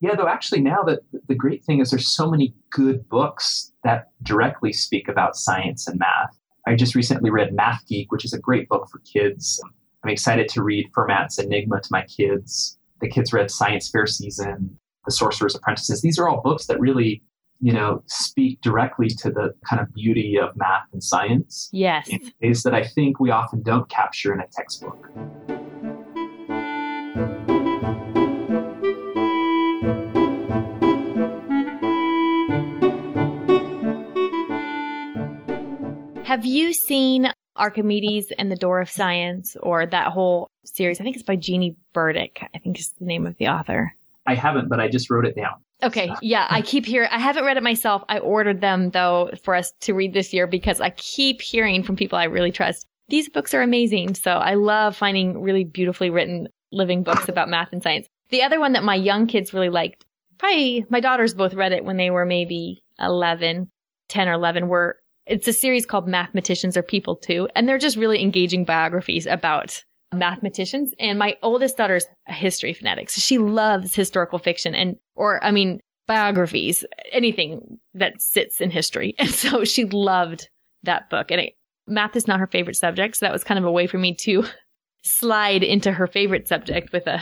yeah, 0.00 0.14
though 0.16 0.28
actually 0.28 0.60
now 0.60 0.82
that 0.84 1.00
the 1.28 1.34
great 1.34 1.64
thing 1.64 1.80
is 1.80 1.90
there's 1.90 2.08
so 2.08 2.30
many 2.30 2.54
good 2.70 3.08
books 3.08 3.72
that 3.84 4.10
directly 4.22 4.72
speak 4.72 5.08
about 5.08 5.36
science 5.36 5.86
and 5.86 5.98
math. 5.98 6.36
I 6.66 6.74
just 6.76 6.94
recently 6.94 7.30
read 7.30 7.54
Math 7.54 7.86
Geek, 7.86 8.12
which 8.12 8.24
is 8.24 8.32
a 8.32 8.38
great 8.38 8.68
book 8.68 8.88
for 8.90 9.00
kids. 9.00 9.60
I'm 10.04 10.10
excited 10.10 10.48
to 10.50 10.62
read 10.62 10.90
Fermat's 10.96 11.38
Enigma 11.38 11.80
to 11.80 11.88
my 11.90 12.02
kids. 12.02 12.78
The 13.00 13.08
kids 13.08 13.32
read 13.32 13.50
Science 13.50 13.90
Fair 13.90 14.06
Season, 14.06 14.78
The 15.04 15.12
Sorcerer's 15.12 15.54
Apprentices. 15.56 16.02
These 16.02 16.18
are 16.18 16.28
all 16.28 16.40
books 16.40 16.66
that 16.66 16.78
really, 16.78 17.22
you 17.60 17.72
know, 17.72 18.02
speak 18.06 18.60
directly 18.60 19.08
to 19.08 19.30
the 19.30 19.54
kind 19.68 19.82
of 19.82 19.92
beauty 19.92 20.38
of 20.38 20.56
math 20.56 20.86
and 20.92 21.02
science. 21.02 21.68
Yes. 21.72 22.08
In 22.08 22.32
ways 22.40 22.62
that 22.62 22.74
I 22.74 22.84
think 22.84 23.18
we 23.18 23.30
often 23.30 23.62
don't 23.62 23.88
capture 23.88 24.32
in 24.32 24.40
a 24.40 24.46
textbook. 24.52 25.08
Have 36.32 36.46
you 36.46 36.72
seen 36.72 37.30
Archimedes 37.56 38.32
and 38.38 38.50
the 38.50 38.56
Door 38.56 38.80
of 38.80 38.88
Science 38.88 39.54
or 39.62 39.84
that 39.84 40.12
whole 40.12 40.48
series? 40.64 40.98
I 40.98 41.04
think 41.04 41.14
it's 41.14 41.26
by 41.26 41.36
Jeannie 41.36 41.76
Bendick. 41.94 42.42
I 42.54 42.58
think 42.58 42.78
is 42.78 42.94
the 42.98 43.04
name 43.04 43.26
of 43.26 43.36
the 43.36 43.48
author. 43.48 43.92
I 44.26 44.34
haven't, 44.34 44.70
but 44.70 44.80
I 44.80 44.88
just 44.88 45.10
wrote 45.10 45.26
it 45.26 45.36
down. 45.36 45.62
Okay. 45.82 46.10
Yeah. 46.22 46.46
I 46.48 46.62
keep 46.62 46.86
hearing, 46.86 47.10
I 47.12 47.18
haven't 47.18 47.44
read 47.44 47.58
it 47.58 47.62
myself. 47.62 48.02
I 48.08 48.18
ordered 48.18 48.62
them 48.62 48.88
though 48.92 49.30
for 49.44 49.54
us 49.54 49.74
to 49.80 49.92
read 49.92 50.14
this 50.14 50.32
year 50.32 50.46
because 50.46 50.80
I 50.80 50.88
keep 50.96 51.42
hearing 51.42 51.82
from 51.82 51.96
people 51.96 52.16
I 52.18 52.24
really 52.24 52.50
trust. 52.50 52.86
These 53.08 53.28
books 53.28 53.52
are 53.52 53.60
amazing. 53.60 54.14
So 54.14 54.30
I 54.30 54.54
love 54.54 54.96
finding 54.96 55.42
really 55.42 55.64
beautifully 55.64 56.08
written 56.08 56.48
living 56.70 57.02
books 57.02 57.28
about 57.28 57.50
math 57.50 57.68
and 57.72 57.82
science. 57.82 58.06
The 58.30 58.42
other 58.42 58.58
one 58.58 58.72
that 58.72 58.84
my 58.84 58.94
young 58.94 59.26
kids 59.26 59.52
really 59.52 59.68
liked, 59.68 60.06
probably 60.38 60.86
my 60.88 61.00
daughters 61.00 61.34
both 61.34 61.52
read 61.52 61.72
it 61.72 61.84
when 61.84 61.98
they 61.98 62.08
were 62.08 62.24
maybe 62.24 62.82
11, 62.98 63.70
10 64.08 64.28
or 64.28 64.32
11 64.32 64.68
were 64.68 64.96
it's 65.26 65.48
a 65.48 65.52
series 65.52 65.86
called 65.86 66.08
Mathematicians 66.08 66.76
Are 66.76 66.82
People 66.82 67.16
Too, 67.16 67.48
and 67.54 67.68
they're 67.68 67.78
just 67.78 67.96
really 67.96 68.22
engaging 68.22 68.64
biographies 68.64 69.26
about 69.26 69.82
mathematicians. 70.12 70.92
And 70.98 71.18
my 71.18 71.36
oldest 71.42 71.76
daughter's 71.76 72.06
a 72.28 72.32
history 72.32 72.72
fanatic, 72.72 73.10
so 73.10 73.20
she 73.20 73.38
loves 73.38 73.94
historical 73.94 74.38
fiction 74.38 74.74
and, 74.74 74.96
or, 75.14 75.42
I 75.44 75.50
mean, 75.50 75.80
biographies, 76.06 76.84
anything 77.12 77.78
that 77.94 78.20
sits 78.20 78.60
in 78.60 78.70
history. 78.70 79.14
And 79.18 79.30
so 79.30 79.64
she 79.64 79.84
loved 79.84 80.48
that 80.82 81.08
book. 81.08 81.30
And 81.30 81.40
it, 81.40 81.54
math 81.86 82.16
is 82.16 82.26
not 82.26 82.40
her 82.40 82.46
favorite 82.46 82.76
subject, 82.76 83.16
so 83.16 83.26
that 83.26 83.32
was 83.32 83.44
kind 83.44 83.58
of 83.58 83.64
a 83.64 83.72
way 83.72 83.86
for 83.86 83.98
me 83.98 84.14
to 84.16 84.44
slide 85.04 85.62
into 85.62 85.92
her 85.92 86.06
favorite 86.06 86.48
subject 86.48 86.92
with 86.92 87.06
a 87.06 87.20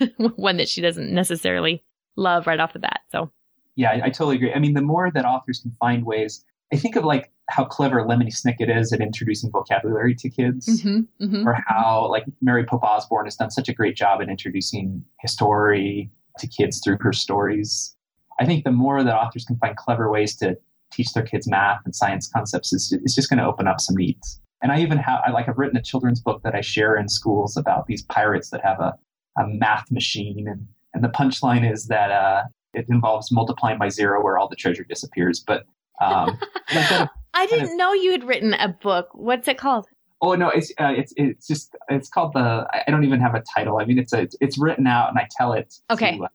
one 0.36 0.58
that 0.58 0.68
she 0.68 0.80
doesn't 0.80 1.12
necessarily 1.12 1.82
love 2.16 2.46
right 2.46 2.60
off 2.60 2.72
the 2.72 2.78
bat. 2.78 3.00
So 3.10 3.30
yeah, 3.76 3.90
I, 3.90 4.06
I, 4.06 4.10
totally 4.10 4.36
agree. 4.36 4.52
I 4.52 4.58
mean, 4.58 4.74
the 4.74 4.82
more 4.82 5.10
that 5.10 5.24
authors 5.24 5.60
can 5.60 5.70
find 5.78 6.04
ways, 6.04 6.44
I 6.72 6.76
think 6.76 6.96
of 6.96 7.04
like 7.04 7.30
how 7.48 7.64
clever 7.64 8.02
Lemony 8.02 8.28
Snicket 8.32 8.74
is 8.74 8.92
at 8.92 9.00
introducing 9.00 9.50
vocabulary 9.50 10.14
to 10.16 10.28
kids, 10.28 10.66
Mm-hmm, 10.82 11.24
mm-hmm. 11.24 11.48
or 11.48 11.58
how 11.66 12.08
like 12.10 12.24
Mary 12.42 12.64
Pope 12.64 12.82
Osborne 12.82 13.26
has 13.26 13.36
done 13.36 13.50
such 13.50 13.68
a 13.68 13.74
great 13.74 13.96
job 13.96 14.20
at 14.20 14.28
introducing 14.28 15.02
history 15.20 16.10
to 16.38 16.46
kids 16.46 16.80
through 16.82 16.98
her 17.00 17.12
stories. 17.12 17.94
I 18.40 18.44
think 18.46 18.64
the 18.64 18.70
more 18.70 19.02
that 19.02 19.14
authors 19.14 19.44
can 19.44 19.56
find 19.56 19.76
clever 19.76 20.10
ways 20.10 20.36
to 20.36 20.56
teach 20.92 21.12
their 21.12 21.22
kids 21.24 21.48
math 21.48 21.80
and 21.84 21.94
science 21.94 22.28
concepts, 22.32 22.72
is 22.72 22.92
it's 22.92 23.14
just 23.14 23.28
going 23.28 23.38
to 23.38 23.46
open 23.46 23.66
up 23.66 23.80
some 23.80 23.96
needs. 23.96 24.40
And 24.62 24.72
I 24.72 24.80
even 24.80 24.98
have, 24.98 25.20
I 25.26 25.30
like, 25.30 25.48
I've 25.48 25.58
written 25.58 25.76
a 25.76 25.82
children's 25.82 26.20
book 26.20 26.42
that 26.42 26.54
I 26.54 26.60
share 26.60 26.96
in 26.96 27.08
schools 27.08 27.56
about 27.56 27.86
these 27.86 28.02
pirates 28.02 28.50
that 28.50 28.62
have 28.64 28.80
a, 28.80 28.94
a 29.38 29.46
math 29.46 29.90
machine, 29.90 30.46
and 30.48 30.66
and 30.94 31.04
the 31.04 31.08
punchline 31.08 31.70
is 31.70 31.86
that 31.86 32.10
uh, 32.10 32.42
it 32.74 32.86
involves 32.88 33.30
multiplying 33.30 33.78
by 33.78 33.88
zero 33.88 34.22
where 34.22 34.36
all 34.38 34.48
the 34.48 34.56
treasure 34.56 34.84
disappears. 34.84 35.42
But 35.46 35.64
um, 36.00 36.38
like 36.74 36.88
that- 36.88 37.10
I 37.34 37.46
didn't 37.46 37.76
know 37.76 37.92
you 37.92 38.12
had 38.12 38.24
written 38.24 38.54
a 38.54 38.68
book. 38.68 39.10
What's 39.12 39.48
it 39.48 39.58
called? 39.58 39.86
Oh 40.20 40.34
no, 40.34 40.48
it's 40.48 40.72
uh, 40.80 40.92
it's 40.96 41.12
it's 41.16 41.46
just 41.46 41.76
it's 41.88 42.08
called 42.08 42.32
the. 42.32 42.66
I 42.72 42.90
don't 42.90 43.04
even 43.04 43.20
have 43.20 43.34
a 43.34 43.42
title. 43.54 43.78
I 43.78 43.84
mean, 43.84 43.98
it's 43.98 44.12
a 44.12 44.28
it's 44.40 44.58
written 44.58 44.86
out, 44.86 45.10
and 45.10 45.18
I 45.18 45.28
tell 45.30 45.52
it. 45.52 45.70
to, 45.88 45.94
Okay. 45.94 46.18
uh, 46.22 46.26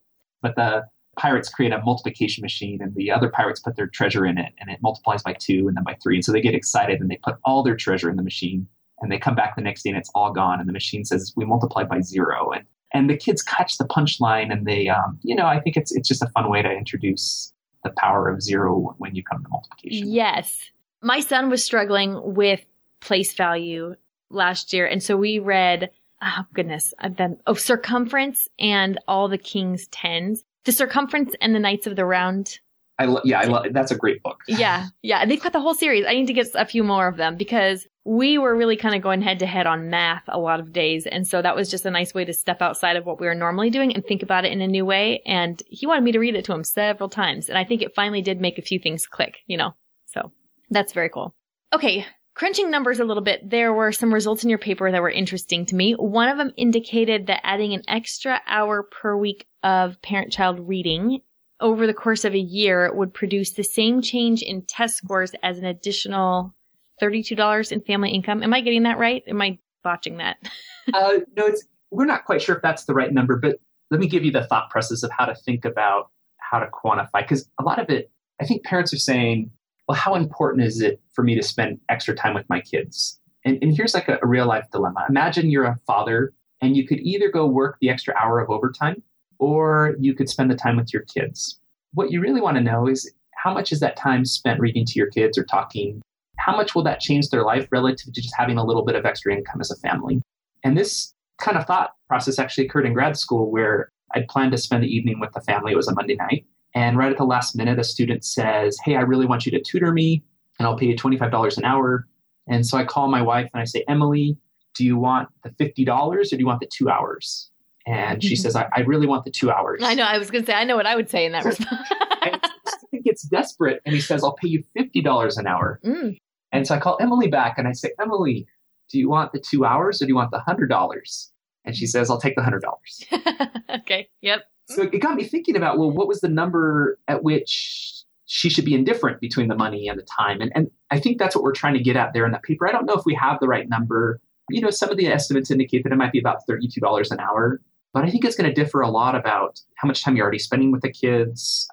but 0.41 0.55
the 0.55 0.85
pirates 1.17 1.49
create 1.49 1.73
a 1.73 1.79
multiplication 1.81 2.41
machine, 2.41 2.81
and 2.81 2.95
the 2.95 3.11
other 3.11 3.29
pirates 3.29 3.59
put 3.59 3.75
their 3.75 3.87
treasure 3.87 4.25
in 4.25 4.37
it, 4.37 4.53
and 4.59 4.69
it 4.69 4.79
multiplies 4.81 5.21
by 5.21 5.33
two, 5.33 5.67
and 5.67 5.75
then 5.75 5.83
by 5.83 5.95
three, 6.01 6.15
and 6.15 6.25
so 6.25 6.31
they 6.31 6.41
get 6.41 6.55
excited, 6.55 7.01
and 7.01 7.09
they 7.11 7.19
put 7.23 7.35
all 7.43 7.61
their 7.63 7.75
treasure 7.75 8.09
in 8.09 8.15
the 8.15 8.23
machine, 8.23 8.67
and 9.01 9.11
they 9.11 9.17
come 9.17 9.35
back 9.35 9.55
the 9.55 9.61
next 9.61 9.83
day, 9.83 9.89
and 9.89 9.99
it's 9.99 10.09
all 10.15 10.31
gone, 10.31 10.59
and 10.59 10.69
the 10.69 10.73
machine 10.73 11.03
says 11.03 11.33
we 11.35 11.43
multiply 11.45 11.83
by 11.83 11.99
zero, 12.01 12.51
and 12.51 12.63
and 12.93 13.09
the 13.09 13.17
kids 13.17 13.41
catch 13.43 13.77
the 13.77 13.85
punchline, 13.85 14.51
and 14.51 14.65
they, 14.65 14.87
um, 14.87 15.19
you 15.23 15.35
know, 15.35 15.45
I 15.45 15.59
think 15.59 15.75
it's 15.75 15.91
it's 15.91 16.07
just 16.07 16.21
a 16.23 16.27
fun 16.29 16.49
way 16.49 16.61
to 16.61 16.71
introduce 16.71 17.51
the 17.83 17.89
power 17.97 18.29
of 18.29 18.41
zero 18.41 18.95
when 18.97 19.13
you 19.13 19.23
come 19.23 19.43
to 19.43 19.49
multiplication. 19.49 20.09
Yes. 20.09 20.69
My 21.03 21.19
son 21.19 21.49
was 21.49 21.63
struggling 21.63 22.33
with 22.33 22.65
place 23.01 23.33
value 23.33 23.95
last 24.29 24.73
year. 24.73 24.85
And 24.87 25.03
so 25.03 25.15
we 25.17 25.39
read, 25.39 25.89
oh 26.21 26.45
goodness, 26.53 26.93
uh, 26.97 27.05
I've 27.05 27.17
been, 27.17 27.37
oh, 27.45 27.53
Sir 27.53 27.77
Cumference 27.77 28.47
and 28.59 28.99
all 29.07 29.27
the 29.27 29.37
king's 29.37 29.87
tens. 29.87 30.43
The 30.65 30.71
Sir 30.71 30.87
Cumference 30.87 31.35
and 31.41 31.53
the 31.53 31.59
knights 31.59 31.87
of 31.87 31.95
the 31.95 32.05
round. 32.05 32.59
I 32.99 33.05
lo- 33.05 33.21
yeah, 33.23 33.39
I 33.39 33.45
love 33.45 33.65
that's 33.71 33.91
a 33.91 33.97
great 33.97 34.21
book. 34.23 34.41
Yeah. 34.47 34.87
Yeah. 35.01 35.25
They've 35.25 35.41
got 35.41 35.51
the 35.51 35.59
whole 35.59 35.73
series. 35.73 36.05
I 36.07 36.13
need 36.13 36.27
to 36.27 36.33
get 36.33 36.47
a 36.53 36.65
few 36.65 36.83
more 36.83 37.07
of 37.07 37.17
them 37.17 37.37
because 37.37 37.87
we 38.05 38.37
were 38.37 38.55
really 38.55 38.77
kind 38.77 38.95
of 38.95 39.01
going 39.01 39.21
head 39.21 39.39
to 39.39 39.45
head 39.45 39.65
on 39.65 39.89
math 39.89 40.23
a 40.27 40.39
lot 40.39 40.59
of 40.59 40.71
days. 40.71 41.07
And 41.07 41.27
so 41.27 41.41
that 41.41 41.55
was 41.55 41.71
just 41.71 41.85
a 41.85 41.91
nice 41.91 42.13
way 42.13 42.23
to 42.23 42.33
step 42.33 42.61
outside 42.61 42.95
of 42.95 43.05
what 43.05 43.19
we 43.19 43.27
were 43.27 43.35
normally 43.35 43.71
doing 43.71 43.93
and 43.93 44.05
think 44.05 44.23
about 44.23 44.45
it 44.45 44.51
in 44.51 44.61
a 44.61 44.67
new 44.67 44.85
way. 44.85 45.21
And 45.25 45.61
he 45.67 45.87
wanted 45.87 46.03
me 46.03 46.11
to 46.11 46.19
read 46.19 46.35
it 46.35 46.45
to 46.45 46.53
him 46.53 46.63
several 46.63 47.09
times. 47.09 47.49
And 47.49 47.57
I 47.57 47.63
think 47.63 47.81
it 47.81 47.95
finally 47.95 48.21
did 48.21 48.39
make 48.39 48.57
a 48.57 48.63
few 48.63 48.79
things 48.79 49.07
click, 49.07 49.39
you 49.47 49.57
know? 49.57 49.73
So 50.05 50.31
that's 50.73 50.93
very 50.93 51.09
cool. 51.09 51.35
Okay. 51.73 52.05
Crunching 52.35 52.71
numbers 52.71 52.99
a 52.99 53.05
little 53.05 53.21
bit, 53.21 53.47
there 53.47 53.73
were 53.73 53.91
some 53.91 54.13
results 54.13 54.43
in 54.43 54.49
your 54.49 54.57
paper 54.57 54.91
that 54.91 55.01
were 55.01 55.09
interesting 55.09 55.67
to 55.67 55.75
me. 55.75 55.93
One 55.93 56.29
of 56.29 56.37
them 56.37 56.51
indicated 56.57 57.27
that 57.27 57.41
adding 57.43 57.73
an 57.73 57.83
extra 57.87 58.41
hour 58.47 58.83
per 58.83 59.15
week 59.15 59.45
of 59.61 60.01
parent 60.01 60.31
child 60.31 60.67
reading 60.67 61.21
over 61.59 61.85
the 61.85 61.93
course 61.93 62.25
of 62.25 62.33
a 62.33 62.39
year 62.39 62.91
would 62.93 63.13
produce 63.13 63.51
the 63.51 63.63
same 63.63 64.01
change 64.01 64.41
in 64.41 64.63
test 64.63 64.97
scores 64.97 65.31
as 65.43 65.59
an 65.59 65.65
additional 65.65 66.55
$32 67.01 67.71
in 67.71 67.81
family 67.81 68.11
income. 68.11 68.41
Am 68.43 68.53
I 68.53 68.61
getting 68.61 68.83
that 68.83 68.97
right? 68.97 69.23
Am 69.27 69.41
I 69.41 69.59
botching 69.83 70.17
that? 70.17 70.37
uh, 70.93 71.19
no, 71.37 71.45
it's 71.45 71.65
we're 71.91 72.05
not 72.05 72.25
quite 72.25 72.41
sure 72.41 72.55
if 72.55 72.61
that's 72.61 72.85
the 72.85 72.93
right 72.93 73.13
number, 73.13 73.37
but 73.37 73.57
let 73.91 73.99
me 73.99 74.07
give 74.07 74.25
you 74.25 74.31
the 74.31 74.45
thought 74.45 74.69
process 74.71 75.03
of 75.03 75.11
how 75.11 75.25
to 75.25 75.35
think 75.35 75.65
about 75.65 76.09
how 76.37 76.59
to 76.59 76.67
quantify. 76.67 77.21
Because 77.21 77.47
a 77.59 77.63
lot 77.63 77.79
of 77.79 77.89
it, 77.89 78.11
I 78.41 78.45
think 78.45 78.63
parents 78.63 78.93
are 78.93 78.97
saying, 78.97 79.51
well, 79.87 79.97
how 79.97 80.15
important 80.15 80.65
is 80.65 80.81
it 80.81 81.01
for 81.13 81.23
me 81.23 81.35
to 81.35 81.43
spend 81.43 81.79
extra 81.89 82.15
time 82.15 82.33
with 82.33 82.47
my 82.49 82.61
kids? 82.61 83.19
And, 83.45 83.57
and 83.61 83.75
here's 83.75 83.93
like 83.93 84.07
a, 84.07 84.17
a 84.21 84.27
real 84.27 84.47
life 84.47 84.65
dilemma. 84.71 85.05
Imagine 85.09 85.49
you're 85.49 85.65
a 85.65 85.77
father 85.85 86.33
and 86.61 86.77
you 86.77 86.87
could 86.87 86.99
either 87.01 87.29
go 87.29 87.45
work 87.45 87.77
the 87.81 87.89
extra 87.89 88.15
hour 88.15 88.39
of 88.39 88.49
overtime 88.49 89.03
or 89.39 89.95
you 89.99 90.13
could 90.13 90.29
spend 90.29 90.49
the 90.49 90.55
time 90.55 90.77
with 90.77 90.93
your 90.93 91.03
kids. 91.03 91.59
What 91.93 92.11
you 92.11 92.21
really 92.21 92.41
want 92.41 92.55
to 92.57 92.63
know 92.63 92.87
is 92.87 93.11
how 93.35 93.53
much 93.53 93.71
is 93.71 93.81
that 93.81 93.97
time 93.97 94.23
spent 94.23 94.61
reading 94.61 94.85
to 94.85 94.93
your 94.95 95.09
kids 95.09 95.37
or 95.37 95.43
talking? 95.43 96.01
How 96.37 96.55
much 96.55 96.73
will 96.73 96.83
that 96.83 97.01
change 97.01 97.29
their 97.29 97.43
life 97.43 97.67
relative 97.71 98.13
to 98.13 98.21
just 98.21 98.33
having 98.37 98.57
a 98.57 98.63
little 98.63 98.85
bit 98.85 98.95
of 98.95 99.05
extra 99.05 99.35
income 99.35 99.59
as 99.59 99.69
a 99.69 99.75
family? 99.77 100.21
And 100.63 100.77
this 100.77 101.13
kind 101.39 101.57
of 101.57 101.65
thought 101.65 101.91
process 102.07 102.39
actually 102.39 102.67
occurred 102.67 102.85
in 102.85 102.93
grad 102.93 103.17
school 103.17 103.51
where 103.51 103.91
I'd 104.15 104.27
planned 104.27 104.53
to 104.53 104.57
spend 104.57 104.83
the 104.83 104.87
evening 104.87 105.19
with 105.19 105.33
the 105.33 105.41
family. 105.41 105.73
It 105.73 105.75
was 105.75 105.87
a 105.87 105.93
Monday 105.93 106.15
night. 106.15 106.45
And 106.75 106.97
right 106.97 107.11
at 107.11 107.17
the 107.17 107.25
last 107.25 107.55
minute, 107.55 107.79
a 107.79 107.83
student 107.83 108.25
says, 108.25 108.77
Hey, 108.83 108.95
I 108.95 109.01
really 109.01 109.25
want 109.25 109.45
you 109.45 109.51
to 109.51 109.61
tutor 109.61 109.91
me 109.91 110.23
and 110.59 110.67
I'll 110.67 110.77
pay 110.77 110.87
you 110.87 110.95
$25 110.95 111.57
an 111.57 111.65
hour. 111.65 112.07
And 112.47 112.65
so 112.65 112.77
I 112.77 112.83
call 112.83 113.07
my 113.09 113.21
wife 113.21 113.49
and 113.53 113.61
I 113.61 113.65
say, 113.65 113.83
Emily, 113.87 114.37
do 114.75 114.83
you 114.83 114.97
want 114.97 115.29
the 115.43 115.49
$50 115.51 115.87
or 115.87 116.23
do 116.23 116.37
you 116.37 116.45
want 116.45 116.59
the 116.59 116.67
two 116.67 116.89
hours? 116.89 117.49
And 117.85 118.23
she 118.23 118.35
says, 118.35 118.55
I, 118.55 118.69
I 118.73 118.81
really 118.81 119.07
want 119.07 119.25
the 119.25 119.31
two 119.31 119.51
hours. 119.51 119.81
I 119.83 119.93
know. 119.93 120.03
I 120.03 120.17
was 120.17 120.31
going 120.31 120.43
to 120.43 120.49
say, 120.49 120.55
I 120.55 120.63
know 120.63 120.77
what 120.77 120.85
I 120.85 120.95
would 120.95 121.09
say 121.09 121.25
in 121.25 121.33
that 121.33 121.43
response. 121.43 121.89
Student 122.67 123.03
gets 123.03 123.23
desperate 123.23 123.81
and 123.85 123.93
he 123.93 123.99
says, 123.99 124.23
I'll 124.23 124.35
pay 124.35 124.47
you 124.47 124.63
$50 124.77 125.37
an 125.37 125.47
hour. 125.47 125.81
Mm. 125.83 126.17
And 126.53 126.65
so 126.65 126.75
I 126.75 126.79
call 126.79 126.97
Emily 127.01 127.27
back 127.27 127.57
and 127.57 127.67
I 127.67 127.73
say, 127.73 127.91
Emily, 127.99 128.47
do 128.89 128.99
you 128.99 129.09
want 129.09 129.33
the 129.33 129.39
two 129.39 129.65
hours 129.65 130.01
or 130.01 130.05
do 130.05 130.09
you 130.09 130.15
want 130.15 130.31
the 130.31 130.41
$100? 130.47 131.27
And 131.65 131.75
she 131.75 131.85
says, 131.85 132.09
I'll 132.09 132.19
take 132.19 132.35
the 132.35 132.41
$100. 132.41 133.69
okay. 133.81 134.07
Yep. 134.21 134.43
So 134.65 134.83
it 134.83 134.99
got 134.99 135.15
me 135.15 135.23
thinking 135.23 135.55
about, 135.55 135.77
well, 135.77 135.91
what 135.91 136.07
was 136.07 136.21
the 136.21 136.29
number 136.29 136.97
at 137.07 137.23
which 137.23 138.03
she 138.25 138.49
should 138.49 138.65
be 138.65 138.73
indifferent 138.73 139.19
between 139.19 139.47
the 139.47 139.55
money 139.55 139.87
and 139.87 139.99
the 139.99 140.05
time? 140.17 140.41
And, 140.41 140.51
and 140.55 140.71
I 140.89 140.99
think 140.99 141.19
that's 141.19 141.35
what 141.35 141.43
we're 141.43 141.53
trying 141.53 141.73
to 141.73 141.83
get 141.83 141.95
at 141.95 142.13
there 142.13 142.25
in 142.25 142.31
that 142.31 142.43
paper. 142.43 142.67
I 142.67 142.71
don't 142.71 142.85
know 142.85 142.93
if 142.93 143.05
we 143.05 143.13
have 143.15 143.39
the 143.39 143.47
right 143.47 143.67
number. 143.67 144.19
You 144.49 144.61
know, 144.61 144.69
some 144.69 144.89
of 144.89 144.97
the 144.97 145.07
estimates 145.07 145.51
indicate 145.51 145.83
that 145.83 145.91
it 145.91 145.97
might 145.97 146.11
be 146.11 146.19
about 146.19 146.39
$32 146.49 147.11
an 147.11 147.19
hour, 147.19 147.61
but 147.93 148.03
I 148.05 148.09
think 148.09 148.25
it's 148.25 148.35
going 148.35 148.49
to 148.49 148.53
differ 148.53 148.81
a 148.81 148.89
lot 148.89 149.15
about 149.15 149.59
how 149.75 149.87
much 149.87 150.03
time 150.03 150.15
you're 150.15 150.23
already 150.23 150.39
spending 150.39 150.71
with 150.71 150.81
the 150.81 150.91
kids 150.91 151.67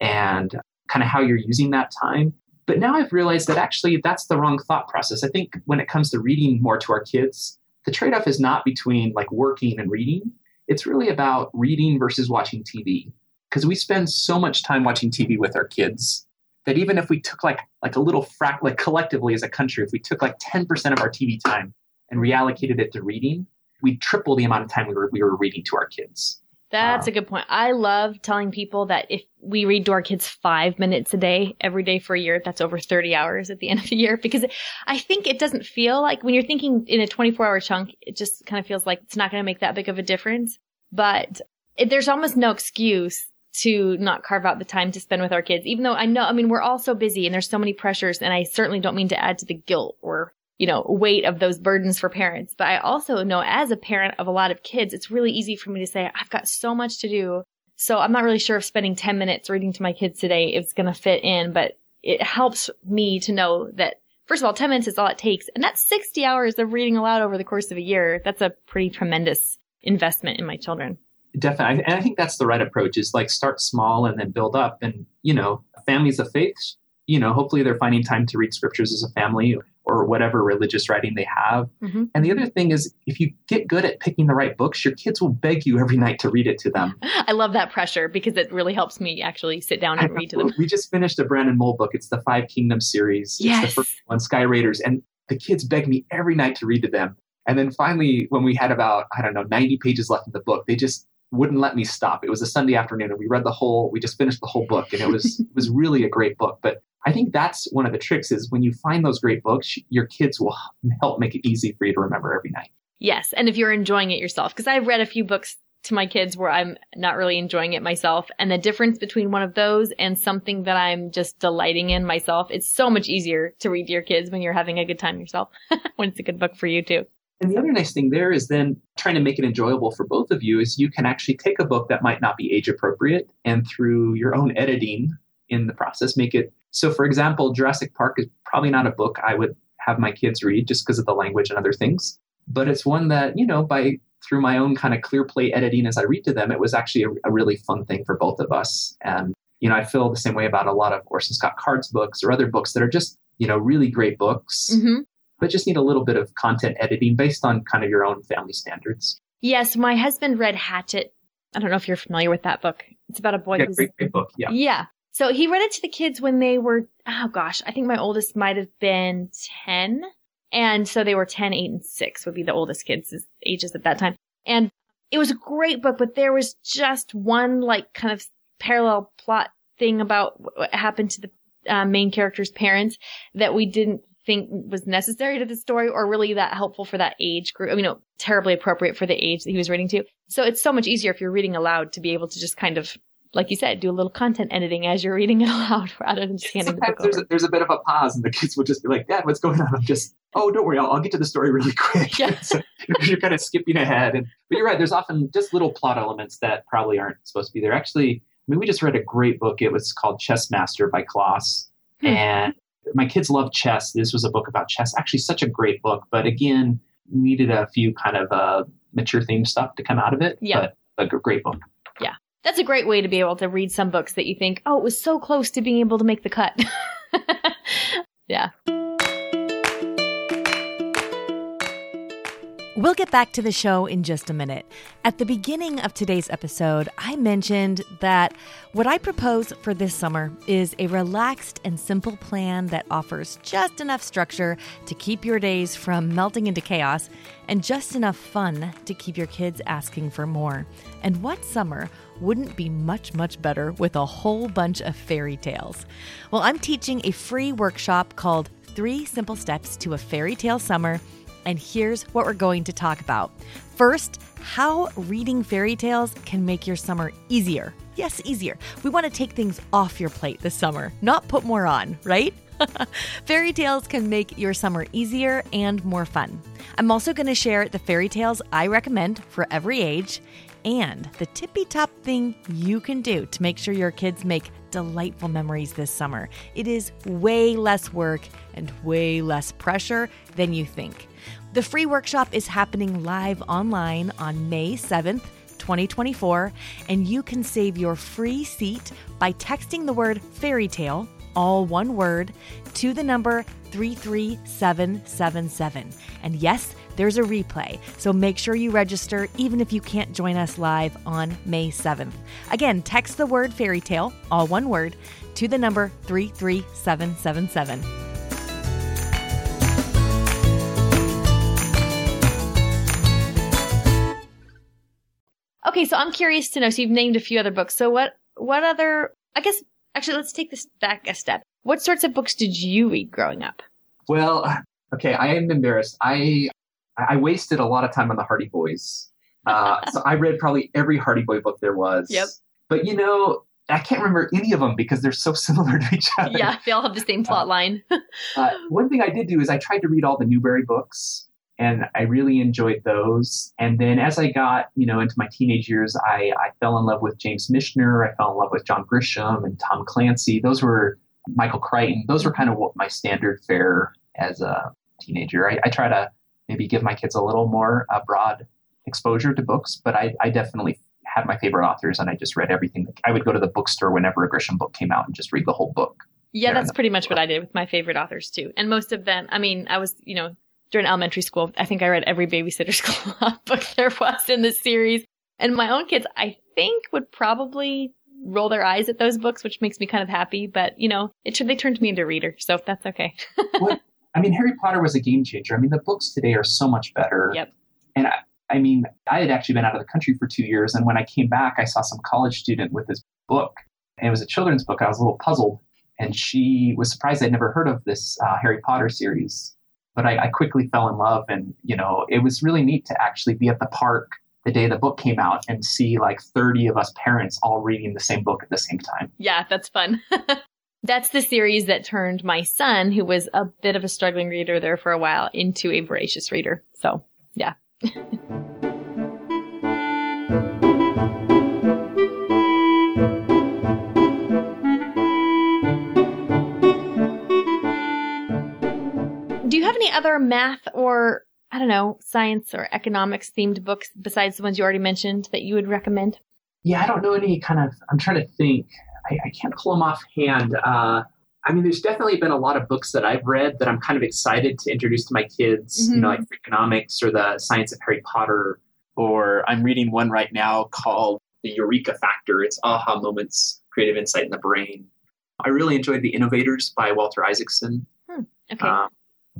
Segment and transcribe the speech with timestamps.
[0.00, 2.32] and kind of how you're using that time.
[2.66, 5.22] But now I've realized that actually that's the wrong thought process.
[5.22, 8.40] I think when it comes to reading more to our kids, the trade off is
[8.40, 10.32] not between like working and reading.
[10.68, 13.12] It's really about reading versus watching TV.
[13.48, 16.26] Because we spend so much time watching TV with our kids
[16.66, 19.84] that even if we took like like a little frac like collectively as a country,
[19.84, 21.72] if we took like 10% of our TV time
[22.10, 23.46] and reallocated it to reading,
[23.82, 26.42] we'd triple the amount of time we were we were reading to our kids.
[26.76, 27.46] That's Uh, a good point.
[27.48, 31.56] I love telling people that if we read to our kids five minutes a day,
[31.60, 34.16] every day for a year, that's over 30 hours at the end of the year.
[34.16, 34.44] Because
[34.86, 38.16] I think it doesn't feel like when you're thinking in a 24 hour chunk, it
[38.16, 40.58] just kind of feels like it's not going to make that big of a difference.
[40.92, 41.40] But
[41.76, 43.26] it, there's almost no excuse
[43.62, 46.22] to not carve out the time to spend with our kids, even though I know,
[46.22, 48.94] I mean, we're all so busy and there's so many pressures and I certainly don't
[48.94, 52.54] mean to add to the guilt or you know, weight of those burdens for parents.
[52.56, 55.56] But I also know as a parent of a lot of kids, it's really easy
[55.56, 57.42] for me to say, I've got so much to do.
[57.76, 60.72] So I'm not really sure if spending 10 minutes reading to my kids today is
[60.72, 64.70] going to fit in, but it helps me to know that first of all, 10
[64.70, 65.48] minutes is all it takes.
[65.54, 68.20] And that's 60 hours of reading aloud over the course of a year.
[68.24, 70.98] That's a pretty tremendous investment in my children.
[71.38, 71.84] Definitely.
[71.84, 74.78] And I think that's the right approach is like start small and then build up.
[74.80, 76.56] And, you know, families of faith,
[77.06, 80.88] you know, hopefully they're finding time to read scriptures as a family or whatever religious
[80.88, 81.68] writing they have.
[81.80, 82.10] Mhm.
[82.14, 84.94] And the other thing is if you get good at picking the right books, your
[84.94, 86.96] kids will beg you every night to read it to them.
[87.28, 90.36] I love that pressure because it really helps me actually sit down and read to
[90.36, 90.52] them.
[90.58, 91.90] We just finished a Brandon Mull book.
[91.94, 93.38] It's the Five Kingdoms series.
[93.40, 93.64] Yes.
[93.64, 94.80] It's the first one, Sky Raiders.
[94.80, 97.16] And the kids beg me every night to read to them.
[97.46, 100.40] And then finally, when we had about, I don't know, 90 pages left in the
[100.40, 102.24] book, they just wouldn't let me stop.
[102.24, 104.66] It was a Sunday afternoon and we read the whole, we just finished the whole
[104.66, 106.58] book and it was, it was really a great book.
[106.60, 109.78] But I think that's one of the tricks is when you find those great books,
[109.90, 110.56] your kids will
[111.00, 112.70] help make it easy for you to remember every night.
[112.98, 113.32] Yes.
[113.34, 116.36] And if you're enjoying it yourself, because I've read a few books to my kids
[116.36, 118.28] where I'm not really enjoying it myself.
[118.40, 122.50] And the difference between one of those and something that I'm just delighting in myself,
[122.50, 125.20] it's so much easier to read to your kids when you're having a good time
[125.20, 125.48] yourself,
[125.96, 127.06] when it's a good book for you too.
[127.40, 130.30] And the other nice thing there is then trying to make it enjoyable for both
[130.30, 133.30] of you is you can actually take a book that might not be age appropriate
[133.44, 135.12] and through your own editing
[135.48, 139.18] in the process make it so for example Jurassic Park is probably not a book
[139.26, 142.68] I would have my kids read just because of the language and other things but
[142.68, 146.02] it's one that you know by through my own kind of ClearPlay editing as I
[146.02, 148.96] read to them it was actually a, a really fun thing for both of us
[149.02, 151.88] and you know I feel the same way about a lot of Orson Scott Card's
[151.88, 155.02] books or other books that are just you know really great books mm-hmm
[155.38, 158.22] but just need a little bit of content editing based on kind of your own
[158.22, 159.20] family standards.
[159.40, 161.12] Yes, my husband read Hatchet.
[161.54, 162.84] I don't know if you're familiar with that book.
[163.08, 163.58] It's about a boy.
[163.58, 164.32] Yeah, great, great book.
[164.36, 164.50] Yeah.
[164.50, 164.86] Yeah.
[165.16, 167.96] So he read it to the kids when they were, oh gosh, I think my
[167.96, 169.30] oldest might have been
[169.64, 170.02] 10.
[170.52, 173.84] And so they were 10, 8, and 6 would be the oldest kids' ages at
[173.84, 174.14] that time.
[174.44, 174.70] And
[175.10, 178.26] it was a great book, but there was just one like kind of
[178.60, 179.48] parallel plot
[179.78, 181.30] thing about what happened to the
[181.66, 182.98] uh, main character's parents
[183.34, 187.16] that we didn't think was necessary to the story or really that helpful for that
[187.18, 187.72] age group.
[187.72, 190.04] I mean, no, terribly appropriate for the age that he was reading to.
[190.28, 192.76] So it's so much easier if you're reading aloud to be able to just kind
[192.76, 192.94] of,
[193.34, 196.38] like you said, do a little content editing as you're reading it aloud rather than
[196.38, 197.24] just handing the book there's over.
[197.24, 199.24] A, there's a bit of a pause and the kids will just be like, Dad,
[199.24, 199.74] what's going on?
[199.74, 200.78] I'm just, oh, don't worry.
[200.78, 202.18] I'll, I'll get to the story really quick.
[202.18, 202.38] Yeah.
[202.40, 202.60] so
[203.02, 204.14] you're kind of skipping ahead.
[204.14, 204.78] And, but you're right.
[204.78, 207.72] There's often just little plot elements that probably aren't supposed to be there.
[207.72, 209.60] Actually, I mean, we just read a great book.
[209.60, 211.70] It was called Chess Master by Klaus.
[212.00, 212.06] Hmm.
[212.06, 212.54] And
[212.94, 213.92] my kids love chess.
[213.92, 214.94] This was a book about chess.
[214.96, 216.78] Actually, such a great book, but again,
[217.10, 220.38] needed a few kind of uh, mature theme stuff to come out of it.
[220.40, 220.68] Yeah.
[220.96, 221.58] But a great book.
[222.46, 224.78] That's a great way to be able to read some books that you think, oh,
[224.78, 226.56] it was so close to being able to make the cut.
[228.28, 228.50] yeah.
[232.76, 234.64] We'll get back to the show in just a minute.
[235.02, 238.32] At the beginning of today's episode, I mentioned that
[238.74, 243.80] what I propose for this summer is a relaxed and simple plan that offers just
[243.80, 247.08] enough structure to keep your days from melting into chaos
[247.48, 250.66] and just enough fun to keep your kids asking for more.
[251.02, 255.86] And what summer wouldn't be much, much better with a whole bunch of fairy tales?
[256.30, 261.00] Well, I'm teaching a free workshop called Three Simple Steps to a Fairy Tale Summer
[261.46, 263.30] and here's what we're going to talk about.
[263.76, 267.72] First, how reading fairy tales can make your summer easier.
[267.94, 268.58] Yes, easier.
[268.82, 272.34] We want to take things off your plate this summer, not put more on, right?
[273.24, 276.40] fairy tales can make your summer easier and more fun.
[276.78, 280.20] I'm also going to share the fairy tales I recommend for every age
[280.66, 285.28] and the tippy top thing you can do to make sure your kids make delightful
[285.28, 286.28] memories this summer.
[286.56, 288.22] It is way less work
[288.54, 291.06] and way less pressure than you think.
[291.52, 295.22] The free workshop is happening live online on May 7th.
[295.58, 296.52] 2024,
[296.90, 301.96] and you can save your free seat by texting the word fairy tale, all one
[301.96, 302.32] word,
[302.74, 305.90] to the number 33777.
[306.22, 310.36] And yes, there's a replay, so make sure you register even if you can't join
[310.36, 312.14] us live on May 7th.
[312.50, 314.96] Again, text the word fairy tale, all one word,
[315.36, 317.82] to the number 33777.
[325.66, 326.70] Okay, so I'm curious to know.
[326.70, 327.74] So you've named a few other books.
[327.74, 329.12] So what what other?
[329.34, 329.62] I guess
[329.94, 331.42] actually, let's take this back a step.
[331.64, 333.62] What sorts of books did you read growing up?
[334.08, 334.50] Well,
[334.94, 335.98] okay, I am embarrassed.
[336.00, 336.48] I
[336.98, 339.10] I wasted a lot of time on the Hardy Boys.
[339.46, 342.08] Uh, so I read probably every Hardy Boy book there was.
[342.10, 342.28] Yep.
[342.68, 346.08] But you know, I can't remember any of them because they're so similar to each
[346.18, 346.38] other.
[346.38, 347.82] Yeah, they all have the same plot uh, line.
[348.36, 351.28] uh, one thing I did do is I tried to read all the Newbery books
[351.58, 353.52] and I really enjoyed those.
[353.58, 356.84] And then as I got, you know, into my teenage years, I, I fell in
[356.84, 358.06] love with James Michener.
[358.06, 360.38] I fell in love with John Grisham and Tom Clancy.
[360.38, 360.98] Those were
[361.34, 362.04] Michael Crichton.
[362.08, 365.50] Those were kind of what my standard fare as a teenager.
[365.50, 366.10] I, I try to
[366.48, 368.46] maybe give my kids a little more uh, broad
[368.86, 372.50] exposure to books, but I, I definitely had my favorite authors and I just read
[372.50, 372.86] everything.
[373.04, 375.46] I would go to the bookstore whenever a Grisham book came out and just read
[375.46, 376.04] the whole book.
[376.32, 378.52] Yeah, that's pretty much what I did with my favorite authors too.
[378.56, 380.36] And most of them, I mean, I was, you know,
[380.70, 384.52] during elementary school, I think I read every Babysitter's Club book there was in the
[384.52, 385.04] series.
[385.38, 389.60] And my own kids, I think, would probably roll their eyes at those books, which
[389.60, 390.46] makes me kind of happy.
[390.46, 393.14] But you know, it should they turned me into a reader, so that's okay.
[393.60, 393.80] well,
[394.16, 395.54] I mean, Harry Potter was a game changer.
[395.54, 397.30] I mean, the books today are so much better.
[397.34, 397.52] Yep.
[397.94, 398.14] And I,
[398.50, 400.96] I mean, I had actually been out of the country for two years, and when
[400.96, 403.54] I came back, I saw some college student with this book,
[403.98, 404.82] and it was a children's book.
[404.82, 405.60] I was a little puzzled
[405.98, 409.54] and she was surprised I'd never heard of this uh, Harry Potter series.
[409.94, 413.02] But I, I quickly fell in love, and you know, it was really neat to
[413.02, 414.10] actually be at the park
[414.44, 417.94] the day the book came out and see like 30 of us parents all reading
[417.94, 419.10] the same book at the same time.
[419.18, 420.02] Yeah, that's fun.
[420.86, 424.60] that's the series that turned my son, who was a bit of a struggling reader
[424.60, 426.64] there for a while, into a voracious reader.
[426.74, 427.54] So, yeah.
[439.48, 441.22] Do you have any other math or,
[441.52, 445.42] I don't know, science or economics themed books besides the ones you already mentioned that
[445.42, 446.18] you would recommend?
[446.64, 448.66] Yeah, I don't know any kind of, I'm trying to think.
[449.10, 450.56] I, I can't pull them offhand.
[450.64, 451.02] Uh,
[451.46, 453.96] I mean, there's definitely been a lot of books that I've read that I'm kind
[453.96, 455.94] of excited to introduce to my kids, mm-hmm.
[455.94, 456.22] you know, mm-hmm.
[456.22, 458.60] like economics or the science of Harry Potter.
[458.96, 462.42] Or I'm reading one right now called The Eureka Factor.
[462.42, 464.86] It's aha moments, creative insight in the brain.
[465.44, 467.86] I really enjoyed The Innovators by Walter Isaacson.
[468.10, 468.22] Hmm.
[468.52, 468.66] Okay.
[468.66, 468.88] Um,